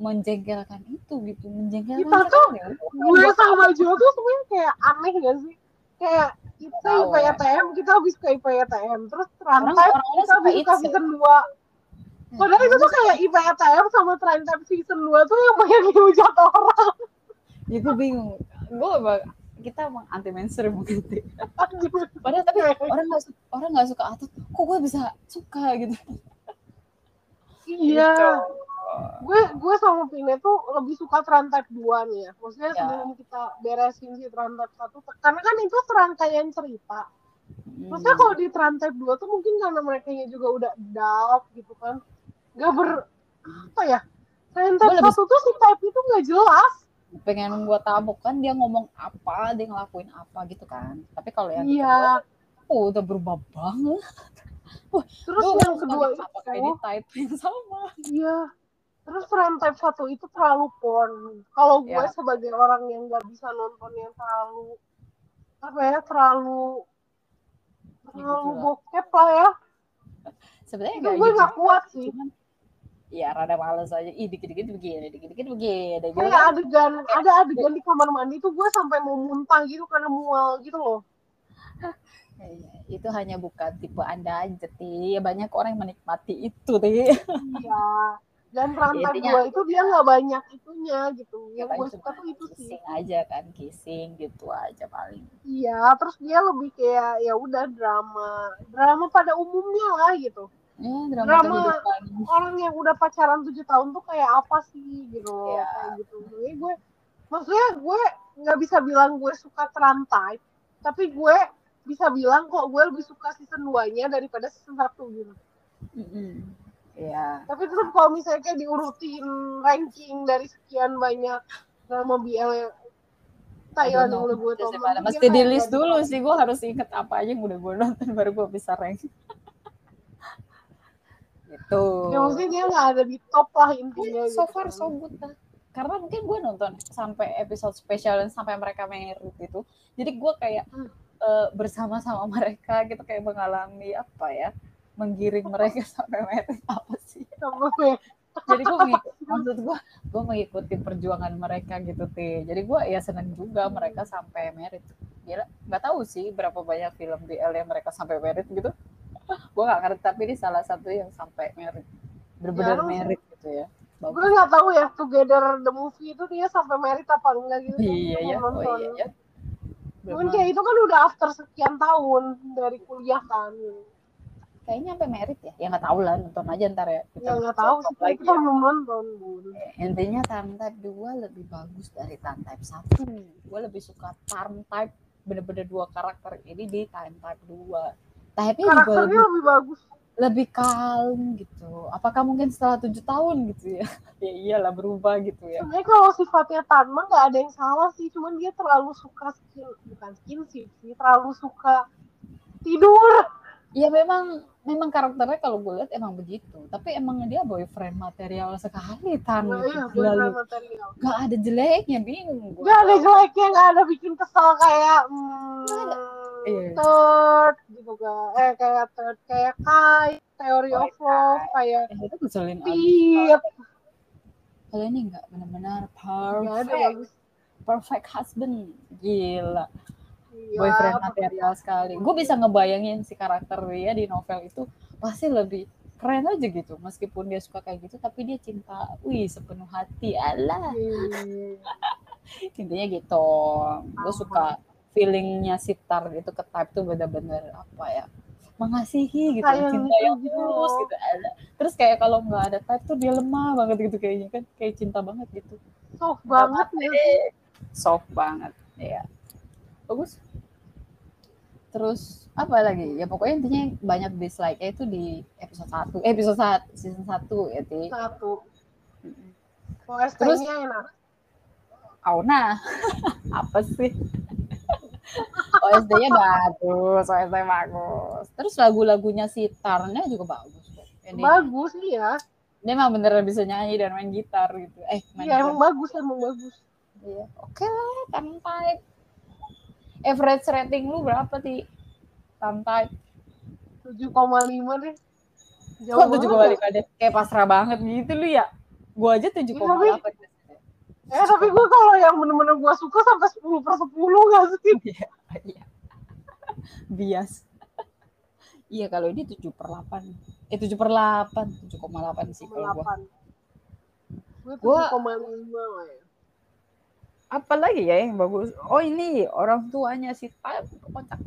menjengkelkan 0.01 0.81
itu 0.89 1.15
gitu 1.29 1.47
menjengkelkan 1.53 2.01
Kita 2.09 2.19
tuh, 2.33 2.47
gue 2.89 3.31
sama 3.37 3.69
Jo 3.77 3.93
tuh 3.93 4.11
sebenarnya 4.17 4.45
kayak 4.49 4.75
aneh 4.81 5.13
gak 5.21 5.37
sih? 5.45 5.55
Kayak 6.01 6.29
kita 6.57 6.77
Tahu, 6.81 7.13
ya. 7.13 7.33
IPTM 7.37 7.67
kita 7.77 7.91
habis 8.01 8.15
ke 8.17 8.27
IPTM 8.33 9.01
terus 9.13 9.29
rantai 9.45 9.89
orang 9.93 10.05
kita 10.25 10.33
habis 10.41 10.53
ke 10.57 10.61
itu. 10.65 10.73
season 10.89 11.05
2 11.21 12.41
padahal 12.41 12.63
itu 12.63 12.77
tuh 12.79 12.91
kayak 12.95 13.17
IPTM 13.27 13.87
sama 13.91 14.13
Trendtime 14.17 14.65
season 14.65 14.99
2 15.03 15.29
tuh 15.29 15.37
yang 15.37 15.57
banyak 15.59 15.81
dihujat 15.91 16.35
orang. 16.39 16.95
Gue 17.69 17.95
bingung. 17.95 18.39
Gue 18.71 18.93
kita 19.61 19.87
emang 19.87 20.05
anti 20.09 20.29
mainstream 20.29 20.75
gitu 20.83 21.05
padahal 22.19 22.43
tapi 22.43 22.59
orang 22.61 23.07
nggak 23.07 23.23
suka 23.23 23.39
orang 23.51 23.71
nggak 23.71 23.89
suka 23.89 24.03
atau 24.09 24.27
kok 24.27 24.65
gue 24.65 24.79
bisa 24.81 25.01
suka 25.27 25.65
gitu 25.77 25.97
iya 27.67 28.11
Gitu. 28.11 28.29
gue 29.23 29.41
gue 29.55 29.75
sama 29.79 30.05
Pine 30.05 30.35
tuh 30.37 30.51
lebih 30.75 30.99
suka 30.99 31.23
Trendtime 31.23 31.71
2 31.71 31.79
nih 32.11 32.21
ya 32.21 32.33
maksudnya 32.37 32.71
Ya. 32.71 32.79
sebelum 32.81 33.09
kita 33.15 33.41
beresin 33.61 34.13
si 34.17 34.27
Trendtime 34.27 34.73
1 34.75 34.99
karena 35.21 35.41
kan 35.41 35.57
itu 35.61 35.77
serangkaian 35.87 36.49
cerita 36.51 37.01
Hmm. 37.51 37.91
Maksudnya 37.91 38.15
kalau 38.15 38.35
di 38.37 38.47
Trantep 38.47 38.93
2 38.93 39.11
tuh 39.17 39.27
mungkin 39.27 39.59
karena 39.59 39.81
mereka 39.81 40.07
juga 40.29 40.47
udah 40.53 40.73
dark 40.87 41.51
gitu 41.51 41.75
kan. 41.75 41.99
Gak 42.55 42.71
ber... 42.71 42.89
Apa 43.43 43.83
ya? 43.83 44.01
Lebih- 44.55 45.03
1 45.03 45.19
tuh 45.19 45.41
si 45.41 45.51
type 45.51 45.83
itu 45.83 45.99
gak 45.99 46.23
jelas. 46.29 46.73
Pengen 47.27 47.67
gue 47.67 47.79
tabuk 47.83 48.23
kan 48.23 48.39
dia 48.39 48.55
ngomong 48.55 48.87
apa 48.95 49.53
dia 49.53 49.67
ngelakuin 49.67 50.07
apa 50.15 50.47
gitu 50.47 50.63
kan 50.65 50.95
tapi 51.11 51.29
kalau 51.31 51.51
yang 51.51 51.67
Iya. 51.67 51.91
kedua, 51.91 52.15
oh 52.71 52.83
udah 52.89 53.03
berubah 53.03 53.37
banget 53.51 54.05
Terus 55.27 55.43
Gua 55.43 55.59
yang 55.67 55.77
kedua 55.79 56.07
itu... 56.15 56.71
type 56.79 57.09
yang 57.19 57.35
sama 57.35 57.83
Iya. 58.07 58.39
Terus 59.03 59.25
Trantep 59.27 59.75
1 59.75 60.15
itu 60.15 60.27
terlalu 60.31 60.71
porn. 60.79 61.43
Kalau 61.51 61.83
gue 61.83 61.91
Ya. 61.91 62.07
sebagai 62.15 62.55
orang 62.55 62.87
yang 62.87 63.11
gak 63.11 63.27
bisa 63.27 63.51
nonton 63.51 63.91
yang 63.99 64.15
terlalu... 64.15 64.79
Apa 65.59 65.81
ya? 65.83 65.99
Terlalu... 66.07 66.87
Terlalu 68.07 68.51
juga. 68.55 68.61
bokep 68.63 69.07
lah 69.11 69.31
ya. 69.35 69.49
sebenarnya 70.71 70.99
gue 71.03 71.15
gitu 71.19 71.35
gak 71.35 71.53
kuat 71.59 71.83
sih. 71.91 72.07
cuman 72.15 72.29
ya 73.11 73.35
rada 73.35 73.59
males 73.59 73.91
aja 73.91 74.07
ih 74.07 74.27
dikit-dikit 74.27 74.71
begini 74.71 75.11
dikit-dikit 75.11 75.47
begini 75.51 75.99
gitu 75.99 76.15
Kayak 76.15 76.55
adegan, 76.55 76.93
ada 77.03 77.31
adegan 77.43 77.73
di 77.75 77.83
kamar 77.83 78.09
mandi 78.09 78.39
tuh 78.39 78.55
gue 78.55 78.69
sampai 78.71 79.03
mau 79.03 79.19
muntah 79.19 79.67
gitu 79.67 79.83
karena 79.85 80.07
mual 80.07 80.63
gitu 80.63 80.79
loh. 80.79 81.01
Iya, 82.41 82.73
itu 82.89 83.09
hanya 83.13 83.37
bukan 83.37 83.77
tipe 83.77 84.01
anda 84.01 84.49
aja 84.49 84.65
ti 84.81 85.13
Ya, 85.13 85.21
banyak 85.21 85.53
orang 85.53 85.77
yang 85.77 85.83
menikmati 85.85 86.49
itu 86.49 86.73
ti 86.81 86.89
Iya. 87.05 87.85
Dan 88.51 88.73
rantai 88.81 89.21
dua 89.21 89.45
itu 89.47 89.61
dia 89.69 89.81
nggak 89.85 90.07
banyak 90.09 90.43
itunya 90.57 91.01
gitu. 91.21 91.53
Ya, 91.53 91.69
Yang 91.69 91.77
gue 91.77 91.89
suka 91.93 92.09
tuh 92.17 92.25
itu 92.27 92.45
sih. 92.57 92.81
aja 92.89 93.29
kan 93.29 93.45
kissing 93.53 94.17
gitu 94.17 94.49
aja 94.49 94.89
paling 94.89 95.27
Iya. 95.45 95.93
Terus 96.01 96.17
dia 96.17 96.39
lebih 96.41 96.73
kayak 96.73 97.21
ya 97.21 97.35
udah 97.37 97.69
drama, 97.69 98.31
drama 98.73 99.05
pada 99.13 99.37
umumnya 99.37 99.89
lah 100.01 100.13
gitu. 100.17 100.49
Ya 100.81 100.97
drama, 101.13 101.29
Drama. 101.29 101.53
kehidupan 101.61 102.01
Orang 102.25 102.57
yang 102.57 102.75
udah 102.75 102.95
pacaran 102.97 103.45
tujuh 103.45 103.65
tahun 103.69 103.93
tuh 103.93 104.03
kayak 104.09 104.31
apa 104.45 104.65
sih 104.73 105.05
gitu, 105.13 105.37
Iya. 105.53 105.65
kayak 105.69 105.91
gitu. 106.01 106.17
Jadi 106.33 106.53
gue, 106.57 106.73
maksudnya 107.29 107.67
gue 107.77 108.01
nggak 108.41 108.59
bisa 108.59 108.77
bilang 108.81 109.21
gue 109.21 109.33
suka 109.37 109.69
terantai, 109.77 110.41
tapi 110.81 111.13
gue 111.13 111.37
bisa 111.85 112.09
bilang 112.13 112.49
kok 112.49 112.73
gue 112.73 112.83
lebih 112.93 113.05
suka 113.05 113.33
season 113.37 113.69
2-nya 113.69 114.09
daripada 114.09 114.49
season 114.49 114.77
1 114.77 114.89
gitu. 115.13 115.33
Mm-mm. 115.97 116.45
Iya. 116.97 117.45
Tapi 117.49 117.63
tetap 117.65 117.89
kalau 117.97 118.13
misalnya 118.13 118.45
kayak 118.45 118.59
diurutin 118.61 119.25
ranking 119.65 120.29
dari 120.29 120.45
sekian 120.49 121.01
banyak 121.01 121.41
drama 121.89 122.21
BL 122.21 122.51
yang 122.57 122.73
Thailand 123.71 124.11
yang 124.11 124.23
udah 124.27 124.37
gue 124.37 124.53
tonton. 124.59 124.83
Mesti 125.07 125.27
di 125.31 125.43
list 125.47 125.71
dulu 125.71 126.03
sih, 126.03 126.19
gue 126.19 126.35
harus 126.35 126.59
inget 126.67 126.91
apa 126.91 127.23
aja 127.23 127.31
yang 127.31 127.41
udah 127.41 127.59
gue 127.59 127.73
nonton 127.79 128.09
baru 128.13 128.31
gue 128.35 128.47
bisa 128.59 128.75
rank. 128.75 129.07
Gitu. 131.51 131.83
Ya 132.15 132.19
maksudnya 132.23 132.49
dia 132.49 132.63
nggak 132.71 132.87
ada 132.95 133.03
di 133.05 133.19
top 133.33 133.49
lah 133.55 133.71
intinya. 133.75 134.23
so 134.31 134.47
gitu 134.47 134.53
far 134.55 134.69
so 134.71 134.87
good 134.91 135.15
lah. 135.19 135.35
Karena 135.71 135.95
mungkin 136.03 136.21
gue 136.27 136.39
nonton 136.43 136.73
sampai 136.83 137.39
episode 137.39 137.75
spesial 137.79 138.19
dan 138.19 138.31
sampai 138.31 138.55
mereka 138.59 138.87
merit 138.87 139.35
itu. 139.39 139.61
Jadi 139.95 140.11
gue 140.17 140.33
kayak 140.39 140.65
Hmm. 140.71 140.89
eh, 141.21 141.49
bersama-sama 141.53 142.25
mereka 142.27 142.83
gitu 142.89 143.03
kayak 143.05 143.23
mengalami 143.23 143.93
apa 143.95 144.27
ya, 144.33 144.51
menggiring 144.97 145.47
mereka 145.47 145.83
sampai 145.97 146.21
merit 146.27 146.59
apa 146.67 146.95
sih? 147.05 147.25
Gue. 147.29 147.91
jadi 148.47 148.63
gue 148.63 148.79
maksud 149.27 149.59
gue 149.59 149.77
gue 150.07 150.23
mengikuti 150.23 150.75
perjuangan 150.79 151.35
mereka 151.35 151.83
gitu 151.83 152.07
teh 152.15 152.47
jadi 152.47 152.63
gue 152.63 152.81
ya 152.87 153.01
seneng 153.03 153.35
juga 153.35 153.67
mereka 153.67 154.07
sampai 154.07 154.55
merit 154.55 154.87
gila 155.27 155.45
nggak 155.67 155.83
tahu 155.83 156.07
sih 156.07 156.31
berapa 156.31 156.55
banyak 156.63 156.95
film 156.95 157.21
BL 157.27 157.53
yang 157.53 157.67
mereka 157.67 157.91
sampai 157.91 158.23
merit 158.23 158.47
gitu 158.47 158.71
gue 159.33 159.63
nggak 159.63 159.81
ngerti 159.81 160.01
tapi 160.01 160.21
ini 160.23 160.35
salah 160.35 160.61
satu 160.61 160.89
yang 160.89 161.11
sampai 161.11 161.53
merit 161.55 161.87
benar-benar 162.37 162.77
Ya, 162.77 162.85
merit 162.85 163.21
gitu 163.31 163.49
ya 163.55 163.67
Gue 164.01 164.27
nggak 164.27 164.49
tahu 164.49 164.69
ya 164.71 164.89
Together 164.91 165.43
the 165.61 165.69
movie 165.71 166.11
itu 166.11 166.25
dia 166.27 166.47
sampai 166.47 166.77
merit 166.77 167.05
apa 167.05 167.29
enggak 167.31 167.61
gitu. 167.63 167.79
iya 167.81 168.19
ya 168.25 168.37
oh 168.37 168.49
nonton. 168.51 168.79
iya 168.79 168.91
ya 168.97 169.07
Cuman 170.03 170.27
kayak 170.29 170.49
itu 170.49 170.61
kan 170.61 170.77
udah 170.81 170.99
after 171.05 171.29
sekian 171.31 171.75
tahun 171.77 172.23
dari 172.51 172.81
kuliah 172.81 173.21
kan. 173.23 173.53
kayaknya 174.63 174.95
sampai 174.95 175.09
merit 175.11 175.39
ya 175.41 175.53
ya 175.55 175.67
nggak 175.69 175.83
tahu 175.83 175.99
lah 175.99 176.15
nonton 176.17 176.47
aja 176.47 176.65
ntar 176.69 176.89
ya 176.89 177.03
Ya 177.15 177.31
nggak 177.35 177.53
tahu 177.55 177.77
sih, 177.83 177.95
lagi 177.99 178.17
kita 178.17 178.31
ya. 178.31 178.39
belum 178.39 178.59
nonton. 178.59 179.05
Bun. 179.19 179.45
intinya 179.77 180.21
Tarn 180.23 180.49
Type 180.55 180.79
2 180.81 180.89
lebih 181.21 181.45
bagus 181.45 181.87
dari 181.91 182.17
Tarn 182.17 182.41
Type 182.41 182.65
1 182.65 183.05
gue 183.45 183.59
lebih 183.61 183.83
suka 183.83 184.17
Tarn 184.25 184.65
Type 184.65 184.95
bener-bener 185.21 185.67
dua 185.67 185.85
karakter 185.87 186.41
ini 186.43 186.65
di 186.65 186.81
Tarn 186.87 187.13
Type 187.15 187.43
2 187.45 188.10
Juga 188.57 188.71
Karakternya 188.75 189.21
lebih, 189.21 189.27
lebih 189.27 189.43
bagus. 189.45 189.81
lebih 190.21 190.47
kalem 190.53 191.21
gitu 191.35 191.89
apakah 191.89 192.21
mungkin 192.21 192.53
setelah 192.53 192.77
tujuh 192.77 193.01
tahun 193.01 193.37
gitu 193.51 193.81
ya 193.81 193.87
ya 194.25 194.33
iyalah 194.37 194.69
berubah 194.71 195.17
gitu 195.19 195.45
ya 195.45 195.65
Sebenarnya 195.65 195.87
kalau 195.87 196.11
sifatnya 196.13 196.63
Tanma 196.65 197.09
nggak 197.09 197.25
ada 197.29 197.37
yang 197.41 197.49
salah 197.51 197.89
sih, 197.93 198.09
cuman 198.09 198.37
dia 198.37 198.53
terlalu 198.53 198.93
suka 198.93 199.33
skin, 199.33 199.65
bukan 199.87 200.13
skin 200.21 200.41
sih, 200.47 200.65
terlalu 200.93 201.33
suka 201.35 201.89
tidur. 202.61 203.25
ya 203.73 203.87
memang 203.87 204.43
memang 204.61 204.91
karakternya 204.91 205.39
kalau 205.39 205.57
gue 205.57 205.73
lihat 205.79 205.91
emang 205.91 206.13
begitu 206.13 206.59
tapi 206.69 206.93
emang 206.93 207.23
dia 207.25 207.41
boyfriend 207.41 207.97
material 207.97 208.53
sekali 208.59 209.17
Tan 209.17 209.47
gitu. 209.47 209.63
iya, 209.65 209.85
beneran 209.89 210.35
material. 210.35 210.89
gak 210.99 211.17
ada 211.25 211.37
jeleknya 211.39 211.99
bingung 212.03 212.53
gue 212.53 212.61
Gak 212.61 212.79
ada 212.83 212.95
jeleknya, 212.99 213.47
gak 213.49 213.69
ada 213.73 213.83
bikin 213.87 214.13
kesel 214.13 214.49
kayak 214.59 215.01
hmm, 215.09 215.65
Iya. 216.43 216.73
third 216.73 217.57
gitu 217.69 217.93
kan. 217.95 218.29
Eh 218.35 218.51
kayak 218.55 218.87
third, 218.93 219.19
kayak 219.25 219.55
Kai, 219.59 220.11
Theory 220.35 220.73
Oh, 220.73 220.83
of 220.83 220.95
Love, 220.97 221.45
kayak 221.53 221.83
Eh, 221.89 221.99
itu 222.03 222.17
keselin 222.19 222.59
abis. 222.59 222.71
Pit. 222.71 223.43
kalau 224.67 224.85
ini 224.87 225.01
nggak 225.05 225.25
benar-benar 225.27 225.81
perfect 225.91 226.71
bagus. 226.71 227.11
perfect 227.61 228.07
husband 228.09 228.55
gila 228.97 229.67
Iya, 230.31 230.57
boyfriend 230.57 230.99
material 231.03 231.53
sekali 231.53 231.93
gue 231.97 232.15
bisa 232.15 232.33
ngebayangin 232.33 233.03
si 233.03 233.13
karakter 233.13 233.59
dia 233.69 233.91
di 233.93 234.07
novel 234.07 234.47
itu 234.47 234.63
pasti 234.97 235.27
lebih 235.27 235.67
keren 235.97 236.23
aja 236.25 236.47
gitu 236.47 236.79
meskipun 236.79 237.27
dia 237.27 237.39
suka 237.39 237.59
kayak 237.61 237.83
gitu 237.83 237.99
tapi 237.99 238.23
dia 238.23 238.39
cinta 238.39 238.95
wih 239.03 239.27
sepenuh 239.27 239.67
hati 239.67 240.15
Allah 240.15 240.71
Iya. 240.71 241.59
intinya 242.57 242.87
gitu 242.89 243.27
gue 243.83 244.13
suka 244.15 244.55
feelingnya 244.93 245.57
si 245.61 245.77
Tar 245.87 246.11
itu 246.13 246.31
ke 246.31 246.43
type 246.43 246.71
tuh 246.75 246.83
bener-bener 246.87 247.55
apa 247.55 247.85
ya 247.91 248.05
mengasihi 248.61 249.41
gitu 249.41 249.47
Sayang 249.49 249.73
cinta 249.73 249.97
yang 250.05 250.21
gitu. 250.21 250.37
tulus 250.37 250.73
gitu 250.85 250.95
Allah. 251.01 251.33
terus 251.57 251.73
kayak 251.81 251.97
kalau 251.97 252.21
nggak 252.21 252.45
ada 252.53 252.59
type 252.61 252.85
tuh 252.85 252.97
dia 253.01 253.13
lemah 253.17 253.57
banget 253.57 253.77
gitu 253.89 253.97
kayaknya 253.97 254.29
kan 254.29 254.43
kayak 254.61 254.75
cinta 254.77 255.01
banget 255.01 255.27
gitu 255.33 255.57
Soft 255.97 256.23
banget 256.29 256.69
nih. 256.77 256.91
soft 257.73 258.09
banget 258.13 258.53
ya 258.77 259.03
bagus 259.89 260.21
terus 261.71 262.27
apa 262.35 262.61
lagi 262.67 262.99
ya 262.99 263.07
pokoknya 263.07 263.35
intinya 263.41 263.63
banyak 263.81 264.13
dislike 264.19 264.59
itu 264.59 264.83
di 264.85 265.23
episode 265.39 265.71
1 265.71 266.03
eh, 266.03 266.11
episode 266.11 266.39
1 266.39 266.79
season 266.79 267.05
1 267.07 267.55
ya 267.55 267.63
Ti. 267.63 267.81
Satu. 267.91 268.33
OST-nya 269.91 270.55
enak. 270.71 270.87
Auna 272.07 272.55
apa 273.43 273.59
sih 273.67 273.91
OSD-nya 275.61 276.11
bagus 276.11 277.05
OSD 277.11 277.37
bagus 277.45 278.27
terus 278.35 278.55
lagu-lagunya 278.57 279.27
si 279.27 279.51
Tarnya 279.61 280.07
juga 280.07 280.39
bagus 280.39 280.65
kok. 280.75 280.87
Ini, 281.11 281.21
Bagus 281.21 281.73
iya. 281.83 282.15
dia 282.61 282.73
emang 282.77 282.93
beneran 282.95 283.25
bisa 283.25 283.43
nyanyi 283.43 283.81
dan 283.81 283.97
main 283.97 284.13
gitar 284.13 284.53
gitu 284.55 284.79
eh 284.87 285.01
main 285.17 285.27
Iya 285.27 285.35
emang 285.43 285.59
bagus, 285.59 285.91
emang 285.97 286.21
bagus. 286.21 286.55
Iya. 287.01 287.25
Oke 287.41 287.65
lah, 287.65 287.95
Time 288.13 288.37
Type. 288.39 288.83
Average 290.01 290.47
rating 290.49 290.85
lu 290.89 291.01
berapa, 291.01 291.35
Ti? 291.41 291.65
Time 292.37 292.61
Type. 292.61 292.93
7,5 293.85 294.85
deh. 294.85 294.95
Kok 295.89 296.09
tujuh 296.13 296.29
koma 296.29 296.45
lima 296.45 296.67
deh? 296.69 296.85
Kayak 297.01 297.15
pasrah 297.17 297.47
banget 297.49 297.79
gitu 297.81 298.13
lu 298.13 298.29
ya. 298.29 298.45
Gua 298.93 299.17
aja 299.17 299.33
tujuh 299.33 299.55
koma 299.57 299.81
delapan. 299.81 300.13
Eh 301.11 301.27
tapi 301.27 301.47
gue 301.51 301.67
kalau 301.67 301.95
yang 301.99 302.15
bener-bener 302.23 302.55
gue 302.55 302.75
suka 302.79 303.03
sampai 303.03 303.29
sepuluh 303.35 303.59
per 303.61 303.75
sepuluh 303.77 304.23
gak 304.31 304.45
sih? 304.63 304.75
Iya, 304.91 305.07
iya. 305.47 305.63
Bias. 306.91 307.47
Iya 308.71 308.87
kalau 308.87 309.11
ini 309.11 309.27
tujuh 309.27 309.51
per 309.51 309.67
delapan. 309.67 310.15
Eh 310.51 310.59
tujuh 310.59 310.79
per 310.79 310.91
delapan, 310.91 311.47
tujuh 311.51 311.79
koma 311.79 312.07
delapan 312.07 312.27
sih 312.31 312.47
kalau. 312.47 312.87
Gue 314.43 314.79
koma 314.91 315.19
lima 315.19 315.63
lah 315.79 315.87
ya. 315.91 316.03
Apa 317.31 317.55
lagi 317.55 317.87
ya 317.87 318.03
yang 318.03 318.19
bagus? 318.19 318.51
Oh 318.67 318.83
ini 318.83 319.27
orang 319.31 319.71
tuanya 319.71 320.15
si 320.15 320.31
Tab 320.43 320.67
kocak. 320.67 321.19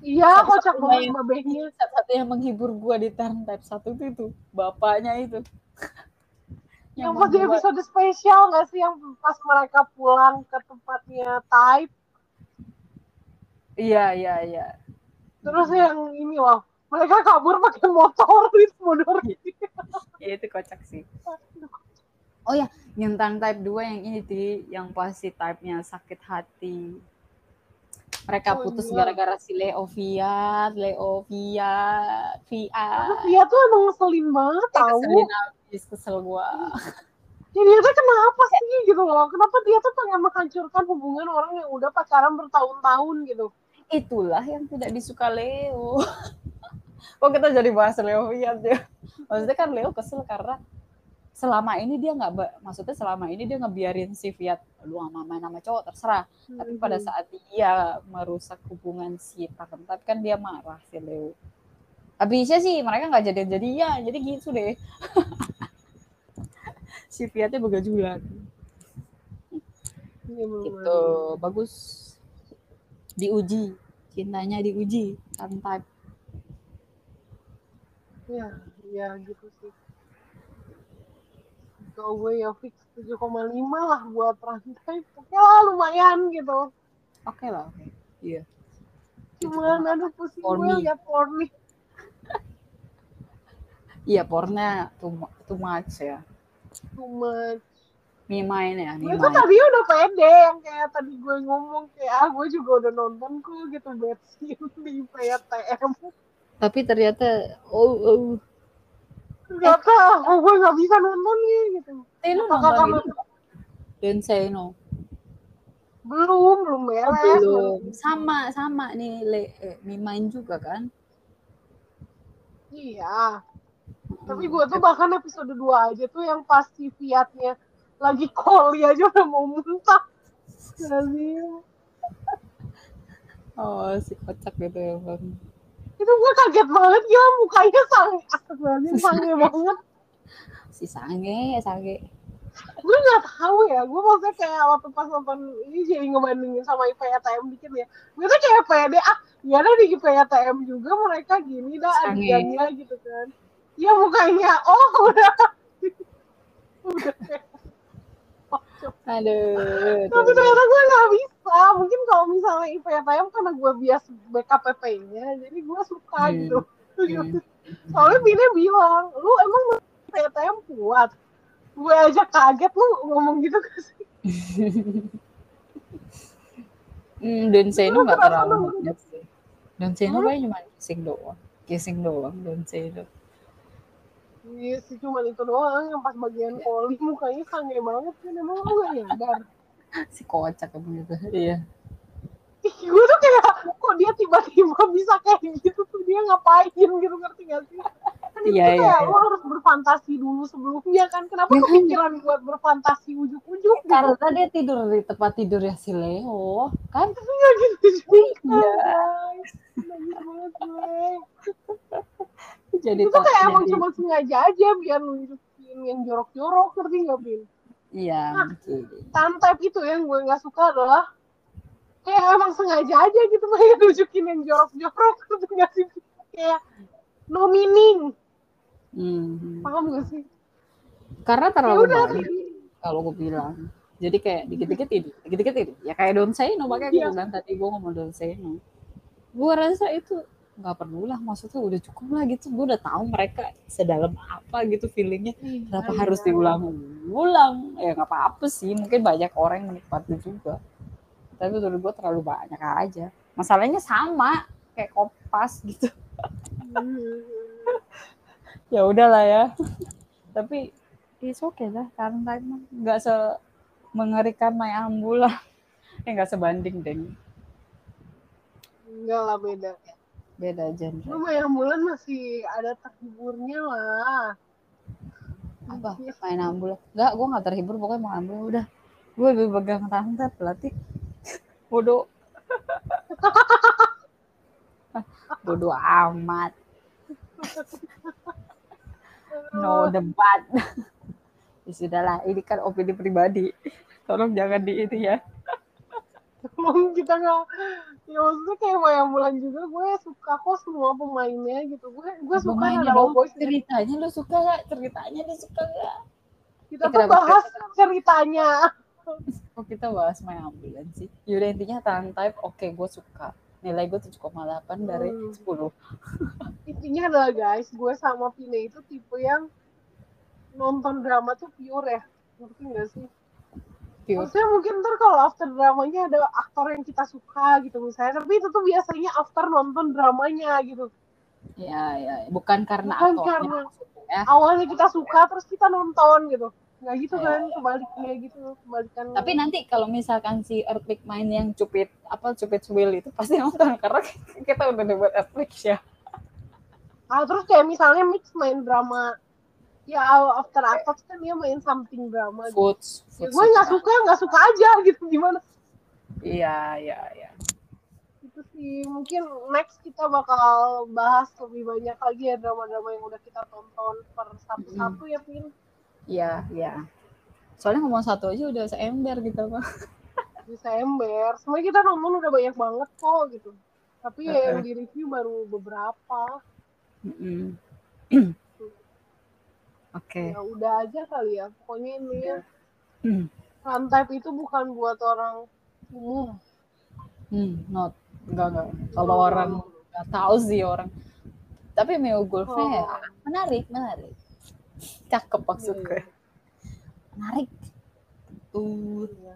Iya, 0.00 0.46
kocak 0.46 0.78
banget 0.78 1.10
babehnya. 1.10 1.68
Satu 1.74 2.10
yang 2.14 2.30
menghibur 2.30 2.70
gua 2.70 2.96
di 3.02 3.10
turn 3.10 3.42
type 3.42 3.66
satu 3.66 3.92
itu, 3.98 4.14
itu 4.14 4.24
bapaknya 4.54 5.18
itu. 5.18 5.42
Yang, 7.02 7.18
yang 7.18 7.18
pas 7.18 7.30
di 7.34 7.38
episode 7.42 7.80
spesial 7.82 8.40
nggak 8.54 8.64
sih 8.70 8.78
yang 8.78 8.94
pas 9.18 9.34
mereka 9.42 9.80
pulang 9.98 10.46
ke 10.46 10.58
tempatnya 10.70 11.42
type? 11.50 11.92
Iya, 13.74 14.14
iya, 14.14 14.34
iya. 14.46 14.66
Terus 15.42 15.68
yang 15.74 16.14
ini 16.14 16.38
loh, 16.38 16.62
mereka 16.86 17.26
kabur 17.26 17.58
pakai 17.58 17.90
motor 17.90 18.46
itu 18.54 18.78
motor. 18.78 19.18
Iya 20.22 20.38
itu 20.38 20.46
kocak 20.46 20.80
sih. 20.86 21.02
Oh 22.46 22.54
ya, 22.54 22.70
yang 22.94 23.18
type 23.18 23.60
2 23.62 23.66
yang 23.82 24.00
ini 24.06 24.20
di 24.22 24.44
yang 24.70 24.94
pasti 24.94 25.34
type-nya 25.34 25.82
sakit 25.82 26.20
hati. 26.22 27.00
Mereka 28.22 28.54
oh, 28.54 28.70
putus 28.70 28.86
iya. 28.86 29.02
gara-gara 29.02 29.34
si 29.34 29.50
Leo 29.50 29.82
Fiat, 29.82 30.78
Leo 30.78 31.26
Fiat, 31.26 32.38
Fiat. 32.46 33.06
Fiat 33.26 33.46
tuh 33.50 33.58
emang 33.66 33.82
ngeselin 33.90 34.26
banget 34.30 34.70
eh, 34.70 34.78
tau. 34.78 35.00
Abis, 35.72 35.88
kesel 35.88 36.20
gua. 36.20 36.44
Ya 37.52 37.60
dia 37.68 37.84
tuh 37.84 37.92
kenapa 37.92 38.44
sih 38.48 38.80
gitu 38.88 39.02
loh? 39.04 39.28
Kenapa 39.28 39.60
dia 39.68 39.76
tuh 39.76 39.92
pengen 39.92 40.24
menghancurkan 40.24 40.88
hubungan 40.88 41.28
orang 41.28 41.52
yang 41.60 41.68
udah 41.68 41.92
pacaran 41.92 42.32
bertahun-tahun 42.32 43.28
gitu? 43.28 43.52
Itulah 43.92 44.40
yang 44.40 44.64
tidak 44.72 44.88
disuka 44.88 45.28
Leo. 45.28 46.00
Kok 47.20 47.28
kita 47.28 47.52
jadi 47.52 47.68
bahas 47.76 48.00
Leo 48.00 48.32
ya? 48.32 48.56
Maksudnya 49.28 49.52
kan 49.52 49.68
Leo 49.68 49.92
kesel 49.92 50.24
karena 50.24 50.64
selama 51.36 51.76
ini 51.76 52.00
dia 52.00 52.16
nggak 52.16 52.64
maksudnya 52.64 52.96
selama 52.96 53.28
ini 53.28 53.44
dia 53.44 53.60
ngebiarin 53.60 54.16
si 54.16 54.32
Fiat 54.32 54.64
lu 54.88 54.96
sama 55.00 55.20
main 55.20 55.40
nama 55.40 55.60
cowok 55.60 55.92
terserah 55.92 56.24
hmm. 56.28 56.56
tapi 56.56 56.72
pada 56.76 56.96
saat 57.00 57.24
dia 57.32 58.00
merusak 58.08 58.60
hubungan 58.68 59.16
si 59.20 59.48
Takentap 59.48 60.04
kan 60.04 60.20
dia 60.20 60.36
marah 60.36 60.80
si 60.88 61.00
Leo 61.00 61.32
habisnya 62.22 62.62
sih 62.62 62.78
mereka 62.86 63.10
nggak 63.10 63.34
jadi 63.34 63.42
jadi 63.58 63.68
ya 63.74 63.90
jadi 64.06 64.18
gitu 64.22 64.48
deh. 64.54 64.78
Si 67.12 67.28
Fiatnya 67.28 67.60
begajulan. 67.60 68.24
Ya, 70.30 70.44
gitu 70.48 71.00
bagus. 71.36 71.72
Diuji 73.12 73.76
cintanya 74.16 74.64
diuji 74.64 75.16
Takentap 75.36 75.84
ya 78.32 78.48
ya 78.88 79.08
gitu 79.20 79.46
sih. 79.60 79.72
Kalau 81.92 82.16
gue 82.16 82.40
ya 82.40 82.50
fix 82.56 82.72
7,5 82.96 83.20
lah 83.68 84.02
buat 84.08 84.36
rantai. 84.40 85.04
Oke 85.16 85.36
lah 85.36 85.60
lumayan 85.68 86.32
gitu. 86.32 86.72
Oke 87.28 87.44
okay 87.44 87.48
lah 87.52 87.68
oke. 87.68 87.76
Okay. 87.76 87.88
iya. 88.24 88.42
Cuman 89.44 89.84
aduh 89.84 90.10
pusing 90.16 90.40
gue 90.40 90.80
liat 90.80 91.00
porn 91.04 91.44
iya 94.08 94.22
pornya 94.26 94.90
too, 94.98 95.14
too 95.46 95.58
much 95.58 96.02
ya 96.02 96.22
too 96.94 97.08
much 97.08 97.62
main 98.32 98.80
ya 98.80 98.96
gue 98.96 99.12
tuh 99.12 99.28
tadi 99.28 99.54
udah 99.60 99.84
pede 99.84 100.32
yang 100.48 100.58
kayak 100.64 100.88
tadi 100.88 101.12
gue 101.20 101.36
ngomong 101.44 101.84
kayak 101.92 102.16
ah 102.16 102.28
gue 102.32 102.46
juga 102.48 102.70
udah 102.80 102.92
nonton 102.96 103.44
kok 103.44 103.68
gitu 103.68 103.90
bad 104.00 104.20
scene 104.24 104.56
di 104.80 105.04
PTM 105.04 105.92
tapi 106.56 106.78
ternyata 106.80 107.60
oh, 107.68 107.92
oh 107.92 108.40
Gak 109.60 109.84
tahu, 109.84 110.32
gue 110.40 110.54
gak 110.64 110.76
bisa 110.80 110.96
nonton 110.96 111.36
nih 111.44 111.60
gitu. 111.76 111.92
Eh, 112.24 112.32
lu 112.32 112.48
nonton 112.48 112.72
kamu... 112.72 112.96
itu? 113.04 113.12
Denseno. 114.00 114.66
Belum, 116.02 116.56
belum 116.64 116.82
beres. 116.88 117.12
Oh, 117.12 117.36
belum. 117.36 117.78
Sama, 117.92 118.48
sama 118.50 118.96
nih, 118.96 119.20
Le, 119.22 119.42
eh, 119.60 119.76
main 120.00 120.32
juga 120.32 120.56
kan? 120.56 120.88
Iya. 122.72 123.44
Tapi 124.22 124.44
gue 124.46 124.64
tuh 124.70 124.78
bahkan 124.78 125.10
episode 125.18 125.50
2 125.50 125.58
aja 125.92 126.04
tuh 126.06 126.22
yang 126.22 126.46
pasti 126.46 126.88
Fiatnya 126.94 127.58
lagi 127.98 128.26
koli 128.30 128.82
aja 128.82 129.02
udah 129.10 129.26
mau 129.26 129.46
muntah. 129.46 130.02
oh, 133.58 133.94
si 134.02 134.14
kocak 134.18 134.54
gitu 134.58 134.78
ya, 134.78 134.96
Bang. 134.98 135.38
Itu 135.98 136.12
gue 136.12 136.32
kaget 136.34 136.68
banget 136.70 137.04
ya 137.06 137.22
mukanya 137.38 137.82
sange. 137.90 138.18
Astagfirullahaladzim 138.26 138.96
sange 138.98 139.30
banget. 139.42 139.78
Si 140.74 140.84
sange 140.86 141.62
sange. 141.62 141.96
Gue 142.82 142.96
nggak 142.98 143.22
tahu 143.24 143.58
ya 143.70 143.80
gue 143.86 144.00
maksudnya 144.02 144.34
kayak 144.36 144.62
waktu 144.66 144.88
pas 144.92 145.08
nonton 145.08 145.38
ini 145.70 145.88
jadi 145.88 146.04
ngebandingin 146.04 146.64
sama 146.66 146.84
IPATM 146.90 147.54
dikit 147.54 147.70
ya. 147.70 147.86
Gue 148.18 148.26
tuh 148.26 148.38
kayak 148.42 148.62
pede 148.66 148.98
ah 148.98 149.18
ya 149.46 149.62
ada 149.62 149.70
di 149.78 149.86
IPATM 149.94 150.56
juga 150.66 150.90
mereka 151.06 151.34
gini 151.42 151.78
dah 151.78 152.10
adegannya 152.10 152.66
gitu 152.76 152.94
kan 153.02 153.30
ya 153.80 153.92
mukanya 153.96 154.52
oh 154.68 155.08
udah 155.08 155.34
udah 156.88 157.14
Aduh. 159.06 160.06
Tapi 160.10 160.30
ternyata 160.34 160.62
gue 160.62 160.82
gak 160.90 161.08
bisa. 161.14 161.58
Mungkin 161.78 162.00
kalau 162.06 162.24
misalnya 162.30 162.68
IPTM 162.78 163.26
karena 163.30 163.50
gue 163.54 163.72
bias 163.82 164.04
backup 164.30 164.60
PP-nya, 164.66 165.26
jadi 165.46 165.58
gue 165.58 165.80
suka 165.86 166.22
hmm. 166.30 166.34
gitu. 166.38 166.58
Hmm. 166.98 167.38
Soalnya 167.90 168.20
Bine 168.20 168.44
bilang, 168.54 169.04
lu 169.14 169.32
emang 169.42 169.64
IPTM 170.12 170.56
kuat? 170.66 171.10
Gue 171.72 171.94
aja 171.94 172.22
kaget 172.28 172.72
lu 172.74 172.86
ngomong 173.08 173.36
gitu 173.40 173.58
ke 173.58 173.70
sih. 173.80 174.04
hmm, 177.22 177.44
dan 177.50 177.66
Seno 177.72 178.04
gak 178.04 178.20
terlalu 178.20 178.54
banyak 178.70 178.98
sih. 179.08 179.22
Dan 179.78 179.96
Seno 179.96 180.20
hmm? 180.20 180.46
cuma 180.46 180.58
kissing 180.76 181.00
doang. 181.02 181.38
Kissing 181.64 181.98
doang, 182.04 182.36
dan 182.44 182.60
Seno. 182.68 183.06
Iya 184.42 184.82
sih 184.82 184.98
cuma 184.98 185.22
itu 185.22 185.38
doang 185.46 185.86
yang 185.86 186.02
pas 186.02 186.14
bagian 186.18 186.58
poli 186.58 186.98
mukanya 186.98 187.46
sange 187.46 187.78
banget 187.78 188.14
kan 188.18 188.34
emang 188.34 188.58
lu 188.58 188.72
gak 188.82 188.90
nyadar. 188.98 189.38
si 190.14 190.22
kocak 190.26 190.74
emang 190.74 191.06
itu. 191.06 191.14
Iya. 191.30 191.56
gue 192.62 193.04
tuh 193.10 193.18
kayak 193.18 193.42
kok 193.74 193.94
dia 193.98 194.10
tiba-tiba 194.14 194.78
bisa 194.94 195.14
kayak 195.26 195.50
gitu 195.62 195.82
tuh 195.82 196.00
dia 196.06 196.22
ngapain 196.26 196.70
gitu 196.74 197.16
ngerti 197.18 197.42
gak 197.50 197.62
sih? 197.70 197.78
Kan 198.32 198.42
itu 198.46 198.54
iya, 198.54 198.78
kayak 198.78 199.02
iya, 199.02 199.10
lo 199.10 199.18
harus 199.18 199.42
berfantasi 199.46 200.12
dulu 200.18 200.42
sebelumnya 200.46 201.06
kan. 201.10 201.26
Kenapa 201.30 201.50
ya, 201.54 201.62
kepikiran 201.62 202.12
buat 202.22 202.40
berfantasi 202.42 203.18
ujuk-ujuk? 203.18 203.78
Gitu? 203.82 203.90
Karena 203.90 204.28
dia 204.34 204.46
tidur 204.50 204.90
di 204.90 205.02
tempat 205.06 205.30
tidur 205.38 205.62
ya 205.62 205.74
si 205.78 205.90
Leo, 205.94 206.70
kan? 206.90 207.10
Gak 207.14 207.54
gitu 207.62 207.86
juga. 208.02 208.18
Iya. 208.46 208.74
Banget 209.86 210.52
gue 210.58 211.02
jadi 212.80 213.02
itu 213.04 213.12
kayak 213.12 213.42
emang 213.52 213.64
cuma 213.68 213.88
sengaja 213.92 214.36
aja 214.48 214.68
biar 214.80 215.00
nunjukin 215.04 215.78
yang 215.84 216.00
jorok-jorok 216.08 216.72
ngerti 216.78 216.96
nggak 217.04 217.20
Bin? 217.20 217.40
Iya. 217.92 218.22
Nah, 218.32 218.48
itu 219.60 219.80
yang 219.84 220.08
gue 220.08 220.18
nggak 220.24 220.40
suka 220.40 220.72
adalah 220.72 221.12
kayak 222.02 222.24
emang 222.34 222.52
sengaja 222.56 222.94
aja 222.96 223.20
gitu 223.28 223.44
kayak 223.52 223.76
nunjukin 223.76 224.24
yang 224.24 224.40
jorok-jorok 224.48 225.16
ngerti 225.28 225.46
nggak 225.52 225.72
sih? 225.76 225.86
Kayak 226.32 226.60
no 227.28 227.48
meaning. 227.52 228.16
Hmm. 228.92 229.64
Paham 229.64 229.96
gak 229.96 230.04
sih? 230.12 230.22
Karena 231.24 231.48
terlalu 231.48 231.88
ya 231.88 232.08
banyak 232.08 232.28
kalau 232.84 232.98
gue 233.08 233.14
bilang. 233.16 233.72
Jadi 234.02 234.18
kayak 234.18 234.50
dikit-dikit 234.50 234.88
ini, 234.90 235.10
dikit-dikit 235.22 235.54
ini. 235.54 235.72
Ya 235.86 235.94
kayak 235.94 236.18
don't 236.18 236.34
say 236.34 236.58
no, 236.58 236.66
makanya 236.66 236.90
gue 236.90 237.00
iya. 237.06 237.10
bilang 237.14 237.30
tadi 237.30 237.50
gue 237.54 237.68
ngomong 237.70 237.92
don't 237.94 238.16
say 238.16 238.34
no. 238.34 238.58
Gue 239.30 239.52
rasa 239.54 239.94
itu 239.94 240.18
nggak 240.52 240.84
perlu 240.84 241.08
lah 241.08 241.16
maksudnya 241.16 241.60
udah 241.64 241.80
cukup 241.80 242.06
lah 242.12 242.22
gitu. 242.28 242.52
Gue 242.52 242.64
udah 242.74 242.80
tahu 242.80 243.02
mereka 243.08 243.56
sedalam 243.64 244.12
apa 244.20 244.68
gitu 244.68 244.86
feelingnya. 244.92 245.32
Iya, 245.40 245.64
kenapa 245.68 245.92
iya. 245.96 245.98
harus 246.04 246.20
diulang-ulang? 246.20 247.54
Ya 247.80 247.96
nggak 247.96 248.08
apa-apa 248.08 248.46
sih 248.52 248.76
mungkin 248.76 249.00
banyak 249.00 249.32
orang 249.32 249.64
yang 249.64 249.68
menikmati 249.76 250.14
juga. 250.20 250.60
Tapi 251.40 251.50
menurut 251.56 251.80
gue 251.80 251.92
terlalu 251.96 252.20
banyak 252.20 252.60
aja. 252.60 253.06
Masalahnya 253.32 253.80
sama 253.80 254.44
kayak 254.76 254.92
kopas 254.92 255.64
gitu. 255.64 255.88
Ya 258.72 258.88
udahlah 258.88 259.20
ya. 259.28 259.44
Tapi 260.32 260.72
is 261.20 261.44
oke 261.44 261.60
okay 261.60 261.68
lah 261.68 261.92
karena 261.92 262.40
nggak 262.72 263.04
se 263.04 263.12
mengerikan 263.92 264.56
my 264.56 264.88
ambula. 264.88 265.44
Eh 266.08 266.10
nggak 266.16 266.32
sebanding 266.32 266.80
deh. 266.80 266.96
Enggak 268.88 269.22
lah 269.28 269.36
beda 269.36 269.76
beda 270.40 270.72
Lu 270.72 270.76
genre 270.76 271.16
main 271.22 271.40
ambulan 271.44 271.80
masih 271.84 272.42
ada 272.48 272.72
terhiburnya 272.80 273.60
lah. 273.62 274.26
apa? 275.70 275.90
Main 275.96 276.40
ambulan 276.42 276.78
nggak 276.92 277.10
gue 277.14 277.26
nggak 277.32 277.44
terhibur. 277.46 277.74
Pokoknya 277.78 278.02
main 278.02 278.16
ambulan 278.24 278.42
udah. 278.48 278.64
Gue 279.12 279.28
lebih 279.36 279.48
pegang 279.60 279.84
tante 279.92 280.26
pelatih. 280.36 280.72
Bodoh. 281.70 282.08
Bodoh 285.46 285.74
amat. 285.76 286.52
No 289.56 289.88
debat. 289.92 290.42
Ya 291.62 291.70
sudahlah 291.78 292.26
ini 292.26 292.42
kan 292.42 292.58
opini 292.58 292.90
pribadi. 292.90 293.54
Tolong 294.02 294.34
jangan 294.34 294.66
di 294.66 294.82
itu 294.82 294.98
ya 294.98 295.22
Emang 296.44 296.90
kita 296.90 297.14
nggak, 297.14 297.40
ya 298.04 298.18
maksudnya 298.18 298.56
kayak 298.56 298.78
main 298.78 298.98
ambulan 299.00 299.34
juga 299.36 299.62
gue 299.62 299.86
suka 300.02 300.32
kok 300.36 300.56
semua 300.60 300.90
pemainnya 300.92 301.58
gitu. 301.66 301.86
Gue 301.88 302.08
gue 302.18 302.38
suka 302.38 302.54
Pemainnya 302.56 302.90
dong, 302.90 303.12
Boys. 303.12 303.30
ceritanya 303.32 303.94
lu 303.96 304.08
suka 304.08 304.36
gak 304.40 304.60
ceritanya 304.66 305.20
lu 305.22 305.36
suka 305.36 305.62
gak 305.62 305.96
Kita 306.66 306.84
Eh, 306.84 306.90
tuh 306.90 307.06
bahas 307.06 307.44
ceritanya. 307.72 308.48
kok 309.52 309.66
kita 309.70 309.86
bahas 309.88 310.18
main 310.20 310.40
ambulan 310.40 310.86
sih 310.92 311.06
yaudah 311.24 311.48
intinya 311.48 311.78
Tahan 311.78 312.10
Type 312.10 312.38
oke 312.38 312.66
gue 312.66 312.88
suka 312.88 313.34
nilai 313.60 313.86
gue 313.86 313.98
7,8 314.00 314.18
dari 314.82 315.10
Hmm. 315.10 315.30
10 315.30 315.70
Intinya 316.70 317.02
adalah 317.06 317.30
guys, 317.30 317.66
gue 317.68 317.92
sama 317.94 318.30
Pine 318.30 318.66
itu 318.66 318.78
tipe 318.82 319.14
yang 319.16 319.46
nonton 320.52 321.00
drama 321.00 321.34
tuh 321.34 321.50
pure 321.50 321.86
ya. 321.88 322.02
Ngerti 322.36 322.62
gak 322.68 322.86
sih? 322.90 323.06
Pure 324.02 324.18
Maksudnya 324.20 324.46
mungkin 324.48 324.72
ntar 324.78 324.94
kalau 324.96 325.18
after 325.22 325.48
dramanya 325.48 326.00
ada 326.06 326.18
aktor 326.32 326.66
yang 326.68 326.82
kita 326.82 327.04
suka 327.04 327.60
gitu 327.60 327.78
misalnya. 327.80 328.18
Tapi 328.18 328.32
itu 328.34 328.48
tuh 328.48 328.62
biasanya 328.62 329.10
after 329.14 329.44
nonton 329.46 329.90
dramanya 329.90 330.58
gitu. 330.62 330.90
ya 331.54 331.96
ya 331.96 332.14
bukan 332.28 332.62
karena 332.62 332.94
Bukan 332.94 333.12
aktornya 333.18 333.34
karena- 333.36 333.66
ya 334.06 334.20
Awalnya 334.24 334.66
kita 334.66 334.86
suka 334.88 335.20
terus 335.26 335.44
kita 335.44 335.66
nonton 335.66 336.28
gitu. 336.28 336.48
Nggak 336.78 336.96
gitu 336.98 337.14
Iya, 337.14 337.24
kan, 337.24 337.40
kebaliknya 337.52 338.12
gitu. 338.20 338.40
Kebalikan. 338.58 339.04
tapi 339.12 339.30
nanti 339.32 339.58
kalau 339.64 339.86
misalkan 339.86 340.42
si 340.42 340.62
Earthquake 340.62 341.02
main 341.02 341.26
yang 341.26 341.48
cupid 341.52 341.86
apa 342.06 342.34
cupid 342.34 342.62
will 342.68 342.92
itu 342.92 343.08
pasti 343.10 343.36
nonton 343.36 343.74
karena 343.82 344.02
kita 344.42 344.62
udah 344.68 344.84
debat 344.84 345.12
Earthquake 345.16 345.54
ya 345.64 345.78
Ah, 347.06 347.22
terus 347.22 347.44
kayak 347.44 347.66
misalnya 347.66 348.02
mix 348.02 348.32
main 348.32 348.62
drama. 348.62 349.12
Ya 349.86 350.02
after 350.38 350.62
Atos 350.62 351.02
kan 351.04 351.18
dia 351.18 351.34
main 351.34 351.58
something 351.58 352.06
drama. 352.06 352.46
Gitu. 352.48 352.54
Foods, 352.54 353.02
Ya, 353.18 353.26
gue 353.30 353.44
nggak 353.50 353.66
suka, 353.66 353.92
nggak 354.06 354.18
suka 354.22 354.38
aja 354.38 354.70
gitu. 354.88 355.02
Gimana? 355.10 355.40
iya 356.22 356.78
iya 356.78 357.00
iya 357.18 357.30
itu 358.22 358.40
sih 358.54 358.86
mungkin 358.86 359.26
next 359.50 359.82
kita 359.82 360.06
bakal 360.06 360.86
bahas 360.94 361.28
lebih 361.42 361.66
banyak 361.66 361.98
lagi 361.98 362.24
ya 362.30 362.36
drama-drama 362.38 362.88
yang 362.94 363.04
udah 363.10 363.20
kita 363.26 363.42
tonton 363.50 363.96
per 364.14 364.30
satu-satu 364.46 365.02
ya 365.10 365.18
Pin 365.26 365.50
iya 366.06 366.46
iya 366.54 366.86
soalnya 367.58 367.82
ngomong 367.82 368.06
satu 368.06 368.30
aja 368.30 368.48
udah 368.48 368.64
seember 368.70 369.18
gitu 369.20 369.50
pak 369.50 369.66
bisa 370.48 370.68
ember 370.78 371.34
sebenarnya 371.42 371.74
kita 371.74 371.80
nonton 371.82 372.22
udah 372.22 372.30
banyak 372.30 372.54
banget 372.54 372.88
kok 373.02 373.22
gitu 373.34 373.50
tapi 373.98 374.22
ya 374.30 374.40
yang 374.54 374.62
di 374.62 374.70
review 374.78 375.06
baru 375.10 375.42
beberapa 375.50 376.22
Mm-mm. 377.02 377.58
oke 379.92 380.24
ya 380.30 380.40
udah 380.40 380.72
aja 380.82 381.02
kali 381.06 381.32
ya 381.36 381.46
pokoknya 381.54 381.92
ini 381.98 382.18
ya 382.22 382.38
Hmm. 383.02 383.26
rantai 383.60 384.06
itu 384.12 384.30
bukan 384.30 384.72
buat 384.72 384.94
orang 384.98 385.50
umum 385.90 386.38
Hmm, 387.26 387.64
not 387.66 387.96
enggak 388.28 388.52
enggak. 388.52 388.66
Kalau 388.92 389.16
orang 389.18 389.50
nggak 389.88 390.06
tahu 390.06 390.34
sih 390.38 390.60
orang. 390.60 390.92
Tapi 391.72 391.96
Meo 391.96 392.22
Golfnya 392.22 392.66
ya 392.70 392.84
Oh. 392.84 393.00
menarik, 393.24 393.64
menarik. 393.66 394.12
Cakep 395.08 395.40
maksud 395.40 395.80
gue. 395.80 395.96
Iya. 395.96 396.04
Menarik. 397.16 397.48
Uh, 398.52 399.08
Iya. 399.08 399.34